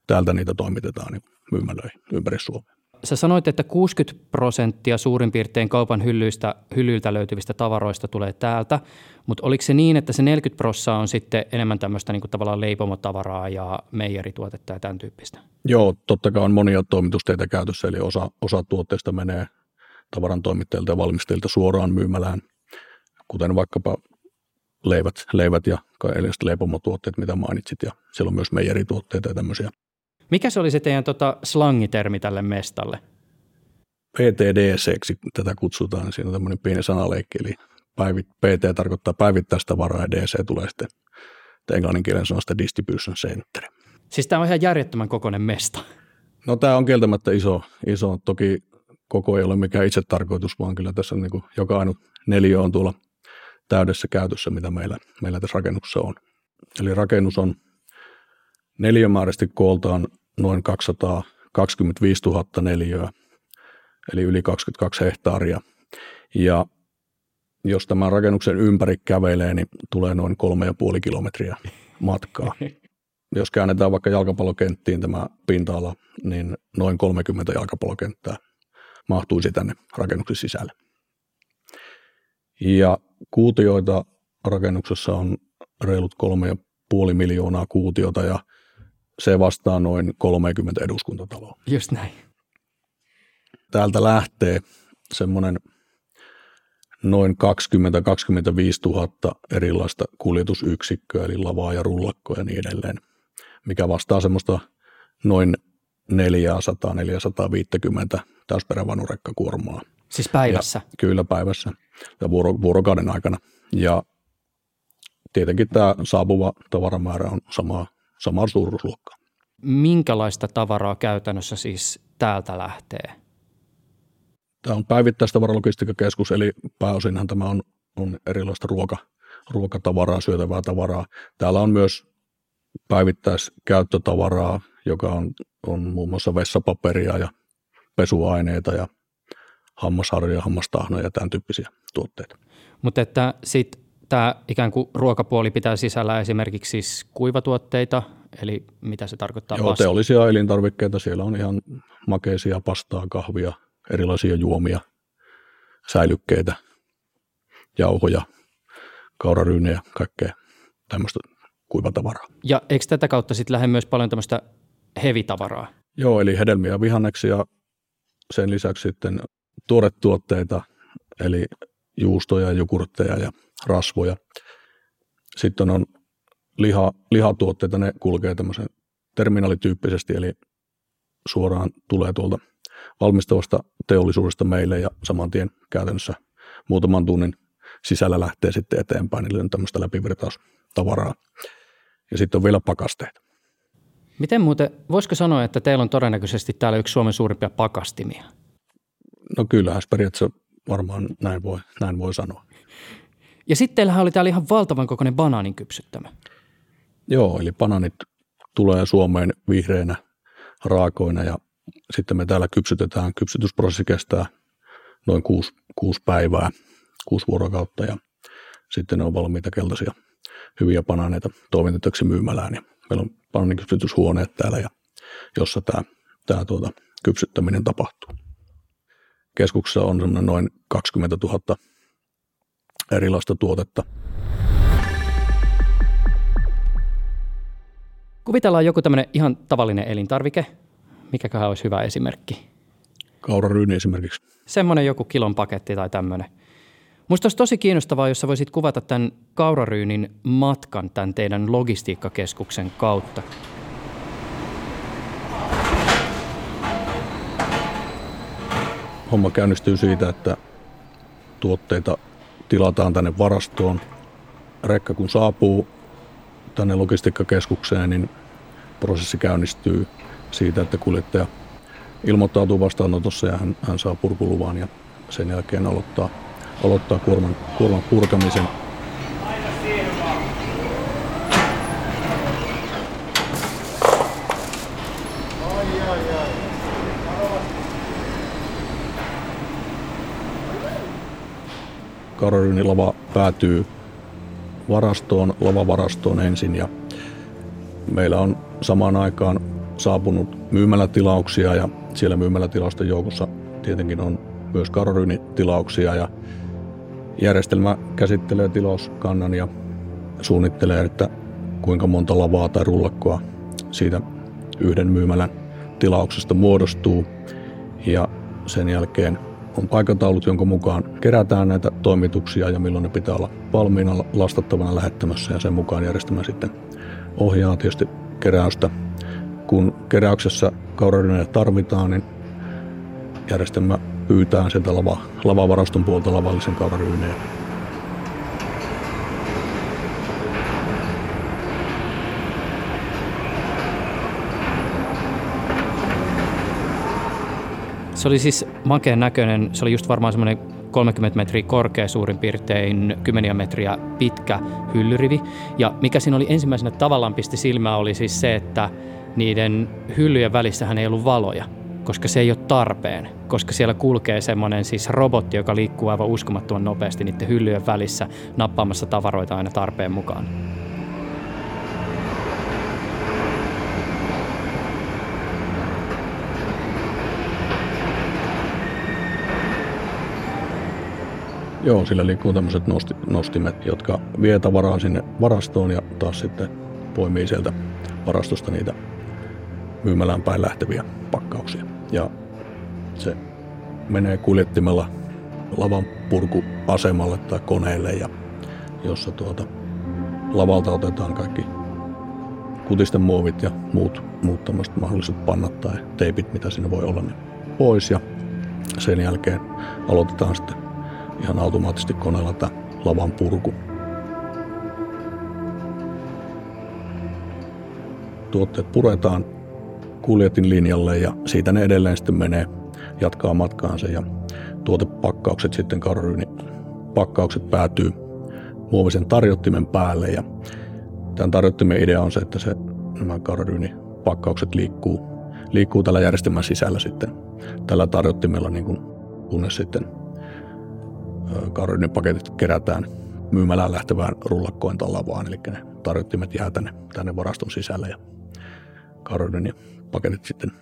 täältä 0.06 0.32
niitä 0.32 0.54
toimitetaan 0.54 1.12
niin 1.12 1.22
myymälöihin 1.52 2.00
ympäri 2.12 2.38
Suomea. 2.38 2.75
Sä 3.04 3.16
sanoit, 3.16 3.48
että 3.48 3.64
60 3.64 4.26
prosenttia 4.30 4.98
suurin 4.98 5.32
piirtein 5.32 5.68
kaupan 5.68 6.04
hyllyistä, 6.04 6.54
hyllyiltä 6.76 7.14
löytyvistä 7.14 7.54
tavaroista 7.54 8.08
tulee 8.08 8.32
täältä, 8.32 8.80
mutta 9.26 9.46
oliko 9.46 9.62
se 9.62 9.74
niin, 9.74 9.96
että 9.96 10.12
se 10.12 10.22
40 10.22 10.56
prosenttia 10.56 10.94
on 10.94 11.08
sitten 11.08 11.44
enemmän 11.52 11.78
tämmöistä 11.78 12.12
niin 12.12 12.22
tavallaan 12.30 12.60
leipomotavaraa 12.60 13.48
ja 13.48 13.78
meijerituotetta 13.92 14.72
ja 14.72 14.80
tämän 14.80 14.98
tyyppistä? 14.98 15.38
Joo, 15.64 15.94
totta 16.06 16.30
kai 16.30 16.42
on 16.42 16.52
monia 16.52 16.82
toimitusteitä 16.90 17.46
käytössä, 17.46 17.88
eli 17.88 17.98
osa, 17.98 18.30
osa 18.42 18.64
tuotteista 18.68 19.12
menee 19.12 19.46
tavaran 20.10 20.42
toimittajilta 20.42 20.92
ja 20.92 20.96
valmistajilta 20.96 21.48
suoraan 21.48 21.92
myymälään, 21.92 22.42
kuten 23.28 23.54
vaikkapa 23.54 23.96
leivät, 24.84 25.14
leivät 25.32 25.66
ja 25.66 25.78
leipomotuotteet, 26.42 27.18
mitä 27.18 27.36
mainitsit, 27.36 27.82
ja 27.82 27.92
siellä 28.12 28.28
on 28.28 28.34
myös 28.34 28.52
meijerituotteita 28.52 29.28
ja 29.28 29.34
tämmöisiä. 29.34 29.70
Mikä 30.30 30.50
se 30.50 30.60
oli 30.60 30.70
se 30.70 30.80
teidän 30.80 31.04
tota, 31.04 31.36
slangitermi 31.42 32.20
tälle 32.20 32.42
mestalle? 32.42 32.98
PTDC, 34.18 35.16
tätä 35.34 35.54
kutsutaan, 35.58 36.12
siinä 36.12 36.28
on 36.28 36.32
tämmöinen 36.32 36.58
pieni 36.58 36.82
sanaleikki, 36.82 37.38
eli 37.44 37.54
päivit, 37.96 38.26
PT 38.28 38.74
tarkoittaa 38.74 39.14
päivittäistä 39.14 39.78
varaa 39.78 40.02
ja 40.02 40.10
DC 40.10 40.46
tulee 40.46 40.68
sitten 40.68 40.88
englannin 41.72 42.02
kielen 42.02 42.26
sanasta 42.26 42.58
distribution 42.58 43.16
center. 43.16 43.70
Siis 44.08 44.26
tämä 44.26 44.40
on 44.40 44.46
ihan 44.46 44.62
järjettömän 44.62 45.08
kokoinen 45.08 45.42
mesta. 45.42 45.80
No 46.46 46.56
tämä 46.56 46.76
on 46.76 46.84
kieltämättä 46.84 47.32
iso, 47.32 47.62
iso. 47.86 48.18
Toki 48.24 48.58
koko 49.08 49.38
ei 49.38 49.44
ole 49.44 49.56
mikään 49.56 49.86
itse 49.86 50.02
tarkoitus, 50.08 50.58
vaan 50.58 50.74
kyllä 50.74 50.92
tässä 50.92 51.14
on 51.14 51.22
niin 51.22 51.30
kuin 51.30 51.42
joka 51.56 51.78
ainut 51.78 51.96
neljä 52.26 52.60
on 52.60 52.72
tuolla 52.72 52.94
täydessä 53.68 54.08
käytössä, 54.08 54.50
mitä 54.50 54.70
meillä, 54.70 54.96
meillä 55.22 55.40
tässä 55.40 55.58
rakennuksessa 55.58 56.00
on. 56.00 56.14
Eli 56.80 56.94
rakennus 56.94 57.38
on 57.38 57.54
neliömääräisesti 58.78 59.48
kooltaan 59.54 60.08
noin 60.40 60.62
225 60.62 62.22
000 62.26 62.44
neliöä, 62.60 63.10
eli 64.12 64.22
yli 64.22 64.42
22 64.42 65.04
hehtaaria. 65.04 65.60
Ja 66.34 66.66
jos 67.64 67.86
tämän 67.86 68.12
rakennuksen 68.12 68.56
ympäri 68.56 68.96
kävelee, 69.04 69.54
niin 69.54 69.66
tulee 69.92 70.14
noin 70.14 70.36
kolme 70.36 70.66
ja 70.66 70.74
puoli 70.74 71.00
kilometriä 71.00 71.56
matkaa. 72.00 72.52
Jos 73.36 73.50
käännetään 73.50 73.92
vaikka 73.92 74.10
jalkapallokenttiin 74.10 75.00
tämä 75.00 75.26
pinta-ala, 75.46 75.94
niin 76.24 76.56
noin 76.76 76.98
30 76.98 77.52
jalkapallokenttää 77.52 78.36
mahtuisi 79.08 79.52
tänne 79.52 79.74
rakennuksen 79.98 80.36
sisälle. 80.36 80.72
Ja 82.60 82.98
kuutioita 83.30 84.04
rakennuksessa 84.44 85.12
on 85.12 85.36
reilut 85.84 86.14
kolme 86.14 86.48
ja 86.48 86.56
puoli 86.90 87.14
miljoonaa 87.14 87.66
kuutiota 87.68 88.22
ja 88.22 88.38
se 89.18 89.38
vastaa 89.38 89.80
noin 89.80 90.14
30 90.18 90.84
eduskuntataloa. 90.84 91.58
Just 91.66 91.92
näin. 91.92 92.12
Täältä 93.70 94.02
lähtee 94.02 94.60
semmoinen 95.12 95.56
noin 97.02 97.32
20-25 97.32 97.36
000 98.86 99.40
erilaista 99.50 100.04
kuljetusyksikköä, 100.18 101.24
eli 101.24 101.36
lavaa 101.36 101.74
ja 101.74 101.82
rullakkoja 101.82 102.40
ja 102.40 102.44
niin 102.44 102.58
edelleen, 102.66 102.96
mikä 103.66 103.88
vastaa 103.88 104.20
semmoista 104.20 104.58
noin 105.24 105.54
400-450 106.12 106.16
täysperävanurekkakuormaa. 108.46 109.80
Siis 110.08 110.28
päivässä? 110.28 110.80
Ja, 110.84 110.90
kyllä 110.98 111.24
päivässä 111.24 111.70
ja 112.20 112.30
vuoro, 112.30 112.60
vuorokauden 112.60 113.10
aikana. 113.10 113.38
Ja 113.72 114.02
tietenkin 115.32 115.68
tämä 115.68 115.94
saapuva 116.02 116.52
tavaramäärä 116.70 117.30
on 117.30 117.40
samaa, 117.50 117.86
samaa 118.18 118.46
suuruusluokkaa. 118.46 119.16
Minkälaista 119.62 120.48
tavaraa 120.48 120.96
käytännössä 120.96 121.56
siis 121.56 122.00
täältä 122.18 122.58
lähtee? 122.58 123.12
Tämä 124.62 124.76
on 124.76 124.84
päivittäistavaralogistiikkakeskus, 124.84 126.32
eli 126.32 126.52
pääosinhan 126.78 127.26
tämä 127.26 127.44
on, 127.44 127.62
on 127.96 128.18
erilaista 128.26 128.66
ruoka, 128.70 128.96
ruokatavaraa, 129.50 130.20
syötävää 130.20 130.62
tavaraa. 130.62 131.06
Täällä 131.38 131.60
on 131.60 131.70
myös 131.70 132.06
päivittäiskäyttötavaraa, 132.88 134.60
joka 134.86 135.08
on, 135.08 135.30
on 135.66 135.82
muun 135.82 136.10
muassa 136.10 136.34
vessapaperia 136.34 137.18
ja 137.18 137.28
pesuaineita 137.96 138.74
ja 138.74 138.88
hammasharjoja, 139.76 140.40
hammastahnoja 140.40 141.04
ja 141.04 141.10
tämän 141.10 141.30
tyyppisiä 141.30 141.68
tuotteita. 141.94 142.36
Mutta 142.82 143.00
että 143.00 143.34
sitten 143.44 143.85
tämä 144.08 144.34
ikään 144.48 144.70
kuin 144.70 144.88
ruokapuoli 144.94 145.50
pitää 145.50 145.76
sisällä 145.76 146.20
esimerkiksi 146.20 146.70
siis 146.70 147.06
kuivatuotteita, 147.14 148.02
eli 148.42 148.66
mitä 148.80 149.06
se 149.06 149.16
tarkoittaa? 149.16 149.58
Joo, 149.58 149.74
teollisia 149.74 150.28
elintarvikkeita. 150.28 150.98
Siellä 150.98 151.24
on 151.24 151.36
ihan 151.36 151.62
makeisia, 152.06 152.60
pastaa, 152.60 153.06
kahvia, 153.10 153.52
erilaisia 153.90 154.34
juomia, 154.34 154.80
säilykkeitä, 155.92 156.54
jauhoja, 157.78 158.22
kauraryynejä, 159.18 159.80
kaikkea 159.94 160.32
tämmöistä 160.88 161.20
kuivatavaraa. 161.68 162.26
Ja 162.44 162.62
eikö 162.68 162.84
tätä 162.88 163.08
kautta 163.08 163.34
sitten 163.34 163.52
lähde 163.52 163.66
myös 163.66 163.86
paljon 163.86 164.10
tämmöistä 164.10 164.42
hevitavaraa? 165.02 165.68
Joo, 165.96 166.20
eli 166.20 166.38
hedelmiä 166.38 166.70
ja 166.70 166.80
vihanneksia, 166.80 167.44
sen 168.34 168.50
lisäksi 168.50 168.82
sitten 168.82 169.20
tuoretuotteita, 169.68 170.62
eli 171.24 171.44
juustoja, 171.96 172.52
jogurtteja 172.52 173.16
ja 173.16 173.32
rasvoja. 173.66 174.16
Sitten 175.36 175.70
on 175.70 175.86
liha, 176.58 176.92
lihatuotteita, 177.10 177.78
ne 177.78 177.92
kulkee 178.00 178.34
tämmöisen 178.34 178.66
terminaalityyppisesti, 179.14 180.12
eli 180.16 180.32
suoraan 181.28 181.70
tulee 181.88 182.12
tuolta 182.12 182.38
valmistavasta 183.00 183.58
teollisuudesta 183.86 184.44
meille 184.44 184.80
ja 184.80 184.90
saman 185.04 185.30
tien 185.30 185.50
käytännössä 185.70 186.14
muutaman 186.68 187.06
tunnin 187.06 187.34
sisällä 187.84 188.20
lähtee 188.20 188.52
sitten 188.52 188.80
eteenpäin, 188.80 189.26
eli 189.30 189.40
on 189.40 189.50
tämmöistä 189.50 189.80
läpivirtaustavaraa. 189.80 191.14
Ja 192.10 192.18
sitten 192.18 192.38
on 192.38 192.44
vielä 192.44 192.60
pakasteita. 192.60 193.20
Miten 194.18 194.40
muuten, 194.40 194.70
voisiko 194.90 195.14
sanoa, 195.14 195.44
että 195.44 195.60
teillä 195.60 195.82
on 195.82 195.88
todennäköisesti 195.88 196.52
täällä 196.52 196.78
yksi 196.78 196.92
Suomen 196.92 197.12
suurimpia 197.12 197.50
pakastimia? 197.50 198.24
No 199.38 199.44
kyllähän 199.48 199.82
periaatteessa 199.90 200.30
varmaan 200.68 201.08
näin 201.22 201.42
voi, 201.42 201.58
näin 201.80 201.98
voi 201.98 202.14
sanoa. 202.14 202.44
Ja 203.48 203.56
sitten 203.56 203.76
teillähän 203.76 204.02
oli 204.02 204.10
täällä 204.10 204.28
ihan 204.28 204.48
valtavan 204.50 204.86
kokoinen 204.86 205.14
banaanin 205.14 205.54
kypsyttämä. 205.54 206.12
Joo, 207.08 207.38
eli 207.40 207.52
banaanit 207.52 207.94
tulee 208.54 208.86
Suomeen 208.86 209.32
vihreinä 209.48 209.96
raakoina 210.64 211.22
ja 211.22 211.38
sitten 211.96 212.16
me 212.16 212.26
täällä 212.26 212.48
kypsytetään. 212.54 213.14
Kypsytysprosessi 213.14 213.84
kestää 213.84 214.26
noin 215.06 215.22
kuusi, 215.22 215.52
kuusi 215.76 216.00
päivää, 216.04 216.50
kuusi 217.08 217.26
vuorokautta 217.26 217.84
ja 217.84 217.96
sitten 218.70 218.98
ne 218.98 219.04
on 219.04 219.14
valmiita 219.14 219.50
keltaisia 219.50 219.94
hyviä 220.60 220.82
banaaneita 220.82 221.30
toimitettavaksi 221.50 222.04
myymälään. 222.04 222.54
Ja 222.54 222.62
meillä 222.90 223.02
on 223.02 223.10
banaaninkypsytyshuoneet 223.32 224.34
täällä, 224.36 224.58
ja, 224.58 224.68
jossa 225.36 225.60
tämä, 225.60 225.82
tämä 226.26 226.44
tuota, 226.44 226.70
kypsyttäminen 227.04 227.64
tapahtuu. 227.64 228.10
Keskuksessa 229.36 229.82
on 229.82 230.18
noin 230.20 230.50
20 230.68 231.16
000 231.22 231.56
erilaista 232.92 233.34
tuotetta. 233.34 233.82
Kuvitellaan 238.24 238.64
joku 238.64 238.82
tämmöinen 238.82 239.06
ihan 239.12 239.36
tavallinen 239.36 239.88
elintarvike. 239.88 240.46
Mikäköhän 241.12 241.48
olisi 241.48 241.64
hyvä 241.64 241.82
esimerkki? 241.82 242.46
Kauraryyni 243.20 243.74
esimerkiksi. 243.74 244.22
Semmoinen 244.46 244.86
joku 244.86 245.04
kilon 245.04 245.34
paketti 245.34 245.74
tai 245.74 245.90
tämmöinen. 245.90 246.26
Musta 247.08 247.26
olisi 247.26 247.36
tosi 247.36 247.58
kiinnostavaa, 247.58 248.08
jos 248.08 248.20
sä 248.20 248.28
voisit 248.28 248.50
kuvata 248.50 248.80
tämän 248.80 249.12
kauraryynin 249.34 250.10
matkan 250.22 250.90
tämän 250.90 251.14
teidän 251.14 251.52
logistiikkakeskuksen 251.52 252.72
kautta. 252.78 253.22
homma 259.12 259.30
käynnistyy 259.30 259.76
siitä, 259.76 260.08
että 260.08 260.36
tuotteita 261.40 261.98
tilataan 262.48 262.92
tänne 262.92 263.18
varastoon. 263.18 263.80
Rekka 264.64 264.94
kun 264.94 265.08
saapuu 265.08 265.68
tänne 266.54 266.74
logistiikkakeskukseen, 266.74 267.90
niin 267.90 268.10
prosessi 268.80 269.18
käynnistyy 269.18 269.86
siitä, 270.30 270.62
että 270.62 270.78
kuljettaja 270.78 271.26
ilmoittautuu 272.04 272.60
vastaanotossa 272.60 273.26
ja 273.26 273.36
hän, 273.36 273.56
hän 273.62 273.78
saa 273.78 273.94
purkuluvan 273.94 274.56
ja 274.56 274.68
sen 275.10 275.28
jälkeen 275.28 275.66
aloittaa, 275.66 276.08
aloittaa 276.64 276.98
kuorman, 276.98 277.36
kuorman 277.58 277.82
purkamisen. 277.82 278.48
Lava 292.62 292.94
päätyy 293.14 293.66
varastoon, 294.68 295.34
lavavarastoon 295.40 296.20
ensin 296.20 296.54
ja 296.54 296.68
meillä 297.92 298.20
on 298.20 298.36
samaan 298.60 298.96
aikaan 298.96 299.40
saapunut 299.76 300.52
myymälätilauksia 300.52 301.54
ja 301.54 301.68
siellä 301.94 302.16
myymälätilausten 302.16 302.88
joukossa 302.88 303.28
tietenkin 303.62 304.00
on 304.00 304.18
myös 304.54 304.70
karoryynitilauksia 304.70 305.94
ja 305.94 306.08
järjestelmä 307.22 307.78
käsittelee 307.96 308.48
tilauskannan 308.48 309.34
ja 309.34 309.48
suunnittelee, 310.20 310.84
että 310.84 311.08
kuinka 311.62 311.86
monta 311.86 312.18
lavaa 312.18 312.48
tai 312.48 312.64
rullakkoa 312.64 313.20
siitä 313.70 314.00
yhden 314.60 314.86
myymälän 314.86 315.30
tilauksesta 315.78 316.34
muodostuu. 316.34 317.04
Ja 317.86 318.08
sen 318.46 318.68
jälkeen 318.68 319.18
on 319.58 319.68
aikataulut, 319.70 320.26
jonka 320.26 320.44
mukaan 320.44 320.84
kerätään 321.00 321.48
näitä 321.48 321.70
toimituksia 321.82 322.50
ja 322.50 322.58
milloin 322.58 322.82
ne 322.82 322.88
pitää 322.88 323.14
olla 323.14 323.30
valmiina 323.52 324.04
lastattavana 324.12 324.74
lähettämässä 324.74 325.34
ja 325.34 325.40
sen 325.40 325.52
mukaan 325.52 325.84
järjestelmä 325.84 326.22
sitten 326.22 326.50
ohjaa 327.16 327.56
tietysti 327.56 327.88
keräystä. 328.20 328.70
Kun 329.46 329.74
keräyksessä 329.88 330.52
kauraryynejä 330.76 331.24
tarvitaan, 331.24 331.90
niin 331.90 332.02
järjestelmä 333.30 333.78
pyytää 334.08 334.50
sieltä 334.50 334.74
lava, 334.74 334.98
lavavaraston 335.24 335.84
puolta 335.84 336.12
lavallisen 336.12 336.54
kauraryynejä. 336.54 337.14
Se 348.06 348.08
oli 348.08 348.18
siis 348.18 348.46
makeen 348.64 349.00
näköinen, 349.00 349.50
se 349.52 349.64
oli 349.64 349.72
just 349.72 349.88
varmaan 349.88 350.12
semmoinen 350.12 350.38
30 350.70 351.16
metriä 351.16 351.42
korkea 351.42 351.88
suurin 351.88 352.18
piirtein, 352.18 352.96
10 353.02 353.36
metriä 353.36 353.78
pitkä 353.98 354.40
hyllyrivi. 354.74 355.20
Ja 355.58 355.74
mikä 355.80 356.00
siinä 356.00 356.16
oli 356.16 356.26
ensimmäisenä 356.28 356.70
tavallaan 356.70 357.14
pisti 357.14 357.36
silmää 357.36 357.76
oli 357.76 357.94
siis 357.94 358.20
se, 358.20 358.34
että 358.34 358.70
niiden 359.16 359.68
hyllyjen 359.96 360.32
välissähän 360.32 360.78
ei 360.78 360.86
ollut 360.86 361.04
valoja, 361.04 361.44
koska 361.84 362.08
se 362.08 362.20
ei 362.20 362.30
ole 362.30 362.38
tarpeen, 362.48 363.08
koska 363.28 363.52
siellä 363.52 363.74
kulkee 363.74 364.20
semmoinen 364.20 364.64
siis 364.64 364.90
robotti, 364.90 365.36
joka 365.36 365.56
liikkuu 365.56 365.88
aivan 365.88 366.06
uskomattoman 366.06 366.64
nopeasti 366.64 367.04
niiden 367.04 367.28
hyllyjen 367.28 367.66
välissä 367.66 368.08
nappaamassa 368.36 368.86
tavaroita 368.86 369.36
aina 369.36 369.50
tarpeen 369.50 369.92
mukaan. 369.92 370.28
Joo, 381.66 381.86
sillä 381.86 382.06
liikkuu 382.06 382.32
tämmöiset 382.32 382.66
nosti, 382.66 382.94
nostimet, 383.10 383.66
jotka 383.66 384.00
vie 384.22 384.38
tavaraa 384.38 384.78
sinne 384.78 385.04
varastoon 385.20 385.70
ja 385.70 385.82
taas 385.98 386.20
sitten 386.20 386.48
poimii 386.94 387.26
sieltä 387.26 387.52
varastosta 388.06 388.50
niitä 388.50 388.74
myymälään 389.84 390.22
päin 390.22 390.42
lähteviä 390.42 390.84
pakkauksia. 391.10 391.64
Ja 391.92 392.10
se 392.94 393.16
menee 393.88 394.16
kuljettimella 394.16 394.88
lavan 395.56 395.84
purkuasemalle 396.10 397.18
tai 397.18 397.40
koneelle, 397.40 397.92
ja 397.92 398.08
jossa 398.84 399.10
tuota, 399.10 399.44
lavalta 400.32 400.72
otetaan 400.72 401.14
kaikki 401.14 401.46
kutisten 402.68 403.00
muovit 403.00 403.42
ja 403.42 403.50
muut, 403.72 404.02
muut 404.22 404.44
tämmöiset 404.44 404.76
mahdolliset 404.76 405.26
pannat 405.26 405.60
tai 405.60 405.76
teipit, 405.96 406.32
mitä 406.32 406.50
siinä 406.50 406.70
voi 406.70 406.84
olla, 406.84 407.02
niin 407.02 407.16
pois. 407.58 407.90
Ja 407.90 408.00
sen 408.78 409.00
jälkeen 409.00 409.40
aloitetaan 409.88 410.34
sitten 410.34 410.65
ihan 411.22 411.38
automaattisesti 411.38 411.94
koneella 411.94 412.32
tämä 412.32 412.52
lavan 412.84 413.12
purku. 413.12 413.54
Tuotteet 418.30 418.72
puretaan 418.72 419.24
kuljetin 420.02 420.50
linjalle 420.50 420.98
ja 420.98 421.12
siitä 421.24 421.52
ne 421.52 421.62
edelleen 421.62 421.96
sitten 421.96 422.14
menee, 422.14 422.46
jatkaa 423.00 423.34
matkaansa 423.34 423.86
ja 423.86 424.02
tuotepakkaukset 424.64 425.52
sitten 425.52 425.80
karryyni 425.80 426.24
pakkaukset 426.94 427.50
päätyy 427.50 427.92
muovisen 428.72 429.06
tarjottimen 429.06 429.66
päälle 429.66 430.08
ja 430.08 430.22
tämän 431.14 431.30
tarjottimen 431.30 431.82
idea 431.82 432.02
on 432.02 432.12
se, 432.12 432.20
että 432.20 432.38
se, 432.38 432.54
nämä 432.98 433.18
karryyni 433.18 433.74
pakkaukset 434.04 434.54
liikkuu, 434.54 435.00
liikkuu 435.50 435.82
tällä 435.82 436.00
järjestelmän 436.00 436.44
sisällä 436.44 436.78
sitten 436.78 437.10
tällä 437.66 437.86
tarjottimella 437.86 438.50
niin 438.50 438.64
kuin, 438.64 438.78
kunnes 439.30 439.56
sitten 439.56 439.86
karryyni 441.52 441.88
paketit 441.88 442.30
kerätään 442.30 442.86
myymälään 443.32 443.72
lähtevään 443.72 444.14
rullakkoon 444.24 444.76
lavaan, 444.80 445.26
eli 445.26 445.40
ne 445.46 445.62
tarjottimet 445.82 446.34
jää 446.34 446.50
tänne, 446.50 446.74
tänne 446.94 447.16
varaston 447.16 447.50
sisälle 447.50 447.88
ja 447.88 447.96
karryyni 449.02 449.52
paketit 449.90 450.24
sitten 450.24 450.52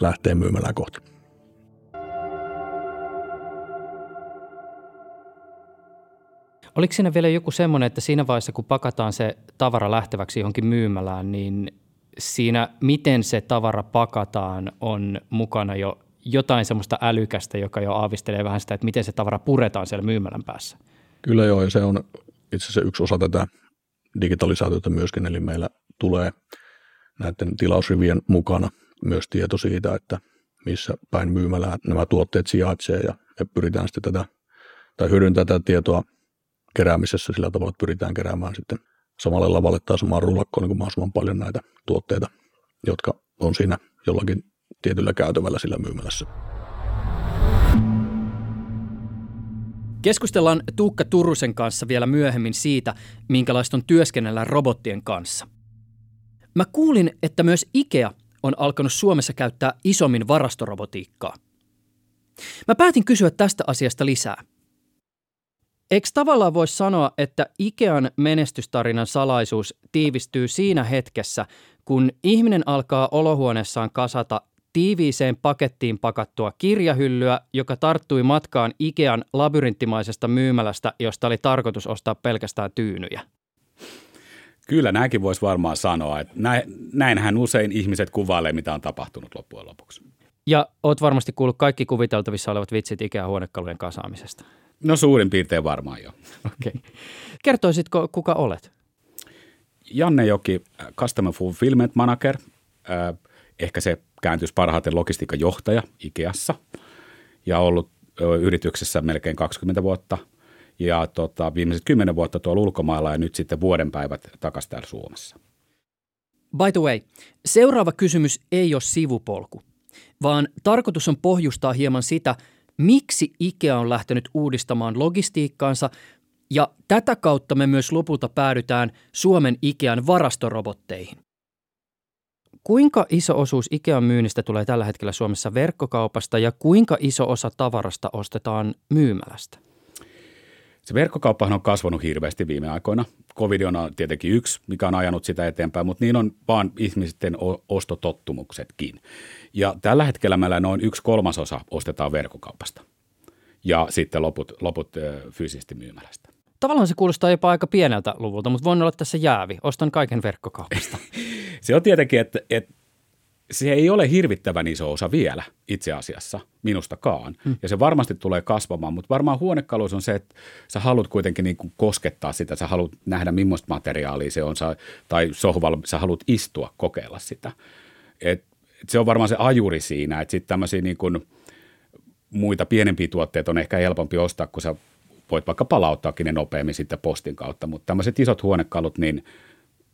lähtee 0.00 0.34
myymälään 0.34 0.74
kohti. 0.74 1.14
Oliko 6.76 6.92
siinä 6.92 7.14
vielä 7.14 7.28
joku 7.28 7.50
semmoinen, 7.50 7.86
että 7.86 8.00
siinä 8.00 8.26
vaiheessa 8.26 8.52
kun 8.52 8.64
pakataan 8.64 9.12
se 9.12 9.36
tavara 9.58 9.90
lähteväksi 9.90 10.40
johonkin 10.40 10.66
myymälään, 10.66 11.32
niin 11.32 11.80
siinä 12.18 12.68
miten 12.80 13.24
se 13.24 13.40
tavara 13.40 13.82
pakataan 13.82 14.72
on 14.80 15.20
mukana 15.30 15.76
jo 15.76 15.98
jotain 16.24 16.64
semmoista 16.64 16.98
älykästä, 17.00 17.58
joka 17.58 17.80
jo 17.80 17.92
aavistelee 17.92 18.44
vähän 18.44 18.60
sitä, 18.60 18.74
että 18.74 18.84
miten 18.84 19.04
se 19.04 19.12
tavara 19.12 19.38
puretaan 19.38 19.86
siellä 19.86 20.04
myymälän 20.04 20.44
päässä? 20.44 20.78
Kyllä 21.22 21.44
joo, 21.44 21.62
ja 21.62 21.70
se 21.70 21.82
on 21.82 22.04
itse 22.52 22.64
asiassa 22.64 22.80
yksi 22.80 23.02
osa 23.02 23.18
tätä 23.18 23.46
digitalisaatiota 24.20 24.90
myöskin, 24.90 25.26
eli 25.26 25.40
meillä 25.40 25.68
tulee 26.00 26.32
näiden 27.20 27.56
tilausrivien 27.56 28.22
mukana 28.28 28.68
myös 29.04 29.28
tieto 29.28 29.58
siitä, 29.58 29.94
että 29.94 30.18
missä 30.66 30.94
päin 31.10 31.32
myymälää 31.32 31.76
nämä 31.86 32.06
tuotteet 32.06 32.46
sijaitsee 32.46 33.00
ja 33.00 33.14
me 33.40 33.46
pyritään 33.54 33.88
sitten 33.88 34.12
tätä 34.12 34.24
tai 34.96 35.10
hyödyntää 35.10 35.44
tätä 35.44 35.60
tietoa 35.64 36.02
keräämisessä 36.76 37.32
sillä 37.32 37.50
tavalla, 37.50 37.70
että 37.70 37.86
pyritään 37.86 38.14
keräämään 38.14 38.54
sitten 38.54 38.78
samalle 39.20 39.48
lavalle 39.48 39.78
tai 39.86 39.98
samaan 39.98 40.22
rullakkoon 40.22 40.68
niin 40.68 40.78
mahdollisimman 40.78 41.12
paljon 41.12 41.38
näitä 41.38 41.60
tuotteita, 41.86 42.26
jotka 42.86 43.14
on 43.40 43.54
siinä 43.54 43.78
jollakin 44.06 44.53
tietyllä 44.84 45.12
käytävällä 45.12 45.58
sillä 45.58 45.76
myymälässä. 45.78 46.26
Keskustellaan 50.02 50.62
Tuukka 50.76 51.04
Turusen 51.04 51.54
kanssa 51.54 51.88
vielä 51.88 52.06
myöhemmin 52.06 52.54
siitä, 52.54 52.94
minkälaista 53.28 53.76
on 53.76 53.84
työskennellä 53.86 54.44
robottien 54.44 55.02
kanssa. 55.04 55.48
Mä 56.54 56.64
kuulin, 56.72 57.10
että 57.22 57.42
myös 57.42 57.66
IKEA 57.74 58.12
on 58.42 58.54
alkanut 58.56 58.92
Suomessa 58.92 59.32
käyttää 59.32 59.74
isommin 59.84 60.28
varastorobotiikkaa. 60.28 61.34
Mä 62.68 62.74
päätin 62.74 63.04
kysyä 63.04 63.30
tästä 63.30 63.64
asiasta 63.66 64.06
lisää. 64.06 64.44
Eikö 65.90 66.08
tavallaan 66.14 66.54
voisi 66.54 66.76
sanoa, 66.76 67.10
että 67.18 67.46
Ikean 67.58 68.10
menestystarinan 68.16 69.06
salaisuus 69.06 69.74
tiivistyy 69.92 70.48
siinä 70.48 70.84
hetkessä, 70.84 71.46
kun 71.84 72.10
ihminen 72.24 72.62
alkaa 72.66 73.08
olohuoneessaan 73.10 73.90
kasata 73.90 74.40
tiiviiseen 74.74 75.36
pakettiin 75.36 75.98
pakattua 75.98 76.52
kirjahyllyä, 76.58 77.40
joka 77.52 77.76
tarttui 77.76 78.22
matkaan 78.22 78.74
Ikean 78.78 79.24
labyrinttimaisesta 79.32 80.28
myymälästä, 80.28 80.94
josta 80.98 81.26
oli 81.26 81.38
tarkoitus 81.38 81.86
ostaa 81.86 82.14
pelkästään 82.14 82.70
tyynyjä? 82.74 83.20
Kyllä, 84.68 84.92
näinkin 84.92 85.22
voisi 85.22 85.42
varmaan 85.42 85.76
sanoa. 85.76 86.20
Että 86.20 86.34
näinhän 86.92 87.36
usein 87.36 87.72
ihmiset 87.72 88.10
kuvailee, 88.10 88.52
mitä 88.52 88.74
on 88.74 88.80
tapahtunut 88.80 89.34
loppujen 89.34 89.66
lopuksi. 89.66 90.02
Ja 90.46 90.68
oot 90.82 91.00
varmasti 91.00 91.32
kuullut 91.32 91.58
kaikki 91.58 91.86
kuviteltavissa 91.86 92.52
olevat 92.52 92.72
vitsit 92.72 93.02
Ikean 93.02 93.28
huonekalujen 93.28 93.78
kasaamisesta. 93.78 94.44
No 94.84 94.96
suurin 94.96 95.30
piirtein 95.30 95.64
varmaan 95.64 96.02
jo. 96.02 96.08
Okei. 96.46 96.72
Okay. 96.76 96.90
Kertoisitko, 97.44 98.08
kuka 98.12 98.32
olet? 98.32 98.72
Janne 99.90 100.26
Joki, 100.26 100.62
Customer 100.96 101.32
Fulfillment 101.32 101.94
Manager. 101.94 102.38
Ehkä 103.58 103.80
se 103.80 103.98
kääntyisi 104.22 104.54
parhaiten 104.54 104.94
logistiikan 104.94 105.40
johtaja 105.40 105.82
Ikeassa. 106.04 106.54
ja 107.46 107.58
ollut 107.58 107.90
yrityksessä 108.40 109.00
melkein 109.00 109.36
20 109.36 109.82
vuotta 109.82 110.18
ja 110.78 111.06
tota, 111.06 111.54
viimeiset 111.54 111.84
10 111.84 112.16
vuotta 112.16 112.40
tuolla 112.40 112.62
ulkomailla 112.62 113.12
ja 113.12 113.18
nyt 113.18 113.34
sitten 113.34 113.60
vuoden 113.60 113.90
päivät 113.90 114.30
takaisin 114.40 114.70
täällä 114.70 114.88
Suomessa. 114.88 115.38
By 116.56 116.72
the 116.72 116.80
way, 116.80 117.00
seuraava 117.44 117.92
kysymys 117.92 118.40
ei 118.52 118.74
ole 118.74 118.80
sivupolku, 118.80 119.62
vaan 120.22 120.48
tarkoitus 120.62 121.08
on 121.08 121.16
pohjustaa 121.16 121.72
hieman 121.72 122.02
sitä, 122.02 122.36
miksi 122.76 123.32
IKEA 123.40 123.78
on 123.78 123.88
lähtenyt 123.88 124.28
uudistamaan 124.34 124.98
logistiikkaansa 124.98 125.90
ja 126.50 126.68
tätä 126.88 127.16
kautta 127.16 127.54
me 127.54 127.66
myös 127.66 127.92
lopulta 127.92 128.28
päädytään 128.28 128.92
Suomen 129.12 129.56
Ikean 129.62 130.06
varastorobotteihin. 130.06 131.18
Kuinka 132.64 133.06
iso 133.08 133.40
osuus 133.40 133.68
Ikean 133.70 134.04
myynnistä 134.04 134.42
tulee 134.42 134.64
tällä 134.64 134.84
hetkellä 134.84 135.12
Suomessa 135.12 135.54
verkkokaupasta 135.54 136.38
ja 136.38 136.52
kuinka 136.52 136.96
iso 137.00 137.30
osa 137.30 137.50
tavarasta 137.56 138.10
ostetaan 138.12 138.74
myymälästä? 138.88 139.58
Se 140.82 140.94
verkkokauppahan 140.94 141.52
on 141.52 141.62
kasvanut 141.62 142.02
hirveästi 142.02 142.46
viime 142.46 142.68
aikoina. 142.68 143.04
Covid 143.38 143.60
on 143.60 143.76
tietenkin 143.96 144.32
yksi, 144.32 144.60
mikä 144.66 144.88
on 144.88 144.94
ajanut 144.94 145.24
sitä 145.24 145.46
eteenpäin, 145.46 145.86
mutta 145.86 146.04
niin 146.04 146.16
on 146.16 146.32
vaan 146.48 146.72
ihmisten 146.78 147.36
ostotottumuksetkin. 147.68 149.00
Ja 149.52 149.74
tällä 149.82 150.04
hetkellä 150.04 150.36
meillä 150.36 150.60
noin 150.60 150.80
yksi 150.80 151.02
kolmasosa 151.02 151.60
ostetaan 151.70 152.12
verkkokaupasta 152.12 152.82
ja 153.64 153.86
sitten 153.90 154.22
loput, 154.22 154.52
loput 154.60 154.92
fyysisesti 155.30 155.74
myymälästä. 155.74 156.28
Tavallaan 156.60 156.86
se 156.86 156.94
kuulostaa 156.96 157.30
jopa 157.30 157.50
aika 157.50 157.66
pieneltä 157.66 158.14
luvulta, 158.18 158.50
mutta 158.50 158.64
voin 158.64 158.82
olla 158.82 158.92
tässä 158.92 159.18
jäävi. 159.18 159.58
Ostan 159.62 159.90
kaiken 159.90 160.22
verkkokaupasta. 160.22 160.98
se 161.64 161.74
on 161.74 161.82
tietenkin, 161.82 162.20
että, 162.20 162.40
että 162.50 162.74
se 163.50 163.72
ei 163.72 163.90
ole 163.90 164.10
hirvittävän 164.10 164.66
iso 164.66 164.92
osa 164.92 165.10
vielä 165.10 165.42
itse 165.68 165.92
asiassa, 165.92 166.40
minustakaan. 166.62 167.36
Hmm. 167.44 167.56
Ja 167.62 167.68
se 167.68 167.78
varmasti 167.78 168.14
tulee 168.14 168.42
kasvamaan, 168.42 168.94
mutta 168.94 169.08
varmaan 169.08 169.40
huonekalus 169.40 169.94
on 169.94 170.02
se, 170.02 170.14
että 170.14 170.34
sä 170.68 170.80
haluat 170.80 171.08
kuitenkin 171.08 171.44
niin 171.44 171.56
kuin 171.56 171.72
koskettaa 171.76 172.32
sitä, 172.32 172.56
sä 172.56 172.66
haluat 172.66 172.92
nähdä 173.06 173.32
millaista 173.32 173.66
materiaalia 173.68 174.30
se 174.30 174.42
on, 174.42 174.54
tai 175.08 175.28
sohvalla 175.32 175.78
sä 175.84 175.98
haluat 175.98 176.20
istua, 176.26 176.74
kokeilla 176.76 177.18
sitä. 177.18 177.52
Et, 178.20 178.44
et 178.82 178.88
se 178.88 178.98
on 178.98 179.06
varmaan 179.06 179.28
se 179.28 179.36
ajuri 179.38 179.80
siinä, 179.80 180.20
että 180.20 180.30
sitten 180.30 180.48
tämmöisiä 180.48 180.80
niin 180.80 180.96
kuin 180.96 181.26
muita 182.30 182.66
pienempiä 182.66 183.08
tuotteita 183.08 183.50
on 183.50 183.58
ehkä 183.58 183.76
helpompi 183.76 184.16
ostaa, 184.16 184.46
kun 184.46 184.62
sä 184.62 184.74
voit 185.30 185.46
vaikka 185.46 185.64
palauttaakin 185.64 186.24
ne 186.24 186.32
nopeammin 186.32 186.74
sitten 186.74 186.98
postin 186.98 187.36
kautta, 187.36 187.66
mutta 187.66 187.86
tämmöiset 187.86 188.18
isot 188.18 188.42
huonekalut, 188.42 188.98
niin 188.98 189.24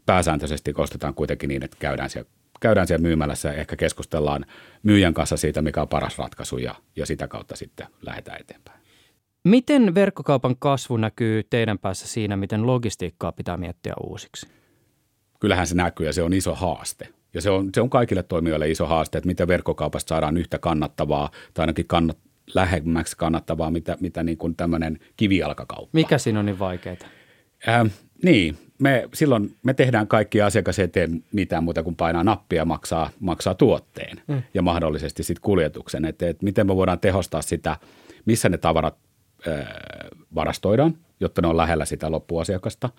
pääsääntöisesti 0.07 0.75
ostetaan 0.77 1.15
kuitenkin 1.15 1.49
niin, 1.49 1.65
että 1.65 1.77
käydään 1.81 2.11
siellä, 2.11 2.31
käydään 2.61 2.87
siellä 2.87 3.03
myymälässä 3.03 3.49
ja 3.49 3.55
ehkä 3.55 3.77
keskustellaan 3.77 4.47
myyjän 4.83 5.15
kanssa 5.15 5.37
siitä, 5.37 5.63
mikä 5.63 5.83
on 5.83 5.89
paras 5.89 6.19
ratkaisu 6.19 6.59
ja, 6.59 6.75
ja 6.97 7.07
sitä 7.07 7.29
kautta 7.29 7.57
sitten 7.57 7.87
lähdetään 8.03 8.41
eteenpäin. 8.41 8.81
Miten 9.45 9.95
verkkokaupan 9.95 10.57
kasvu 10.59 10.97
näkyy 10.97 11.43
teidän 11.51 11.79
päässä 11.79 12.09
siinä, 12.09 12.37
miten 12.37 12.67
logistiikkaa 12.67 13.33
pitää 13.33 13.57
miettiä 13.57 13.93
uusiksi? 14.03 14.47
Kyllähän 15.41 15.67
se 15.67 15.75
näkyy 15.75 16.07
ja 16.07 16.13
se 16.13 16.23
on 16.23 16.33
iso 16.33 16.55
haaste. 16.55 17.09
Ja 17.35 17.41
se 17.41 17.51
on, 17.51 17.71
se 17.75 17.81
on 17.81 17.91
kaikille 17.91 18.23
toimijoille 18.23 18.71
iso 18.71 18.87
haaste, 18.87 19.19
että 19.19 19.29
miten 19.29 19.49
verkkokaupasta 19.49 20.09
saadaan 20.09 20.37
yhtä 20.37 20.59
kannattavaa 20.59 21.31
tai 21.55 21.63
ainakin 21.63 21.87
kannat, 21.87 22.19
lähemmäksi 22.55 23.17
kannattavaa, 23.17 23.71
mitä, 23.71 23.97
mitä 24.01 24.23
niin 24.23 24.39
kuin 24.39 24.57
tämmöinen 24.57 24.99
kivijalkakauppa. 25.17 25.91
Mikä 25.93 26.19
siinä 26.19 26.39
on 26.39 26.47
niin 26.47 26.59
vaikeaa? 26.59 26.97
Äh, 27.69 27.91
niin, 28.23 28.59
me, 28.81 29.09
silloin 29.15 29.57
me 29.63 29.75
tehdään 29.75 30.07
kaikki 30.07 30.43
asiakas 30.43 30.79
eteen 30.79 31.25
mitään 31.33 31.65
muuta 31.65 31.83
kuin 31.83 31.97
painaa 31.97 32.25
nappia 32.25 32.61
ja 32.61 32.65
maksaa, 32.65 33.11
maksaa 33.21 33.55
tuotteen 33.55 34.23
mm. 34.27 34.43
ja 34.55 34.63
mahdollisesti 34.63 35.23
sitten 35.23 35.43
kuljetuksen. 35.43 36.05
Että 36.05 36.29
et 36.29 36.43
miten 36.43 36.67
me 36.67 36.77
voidaan 36.77 37.01
tehostaa 37.01 37.43
sitä, 37.43 37.77
missä 38.25 38.49
ne 38.49 38.59
tavarat 38.59 38.97
äh, 39.49 39.67
varastoidaan, 40.35 40.95
jotta 41.21 41.43
ne 41.43 41.49
on 41.49 41.57
lähellä 41.57 41.85
sitä 41.85 42.11
loppuasiakasta. 42.11 42.91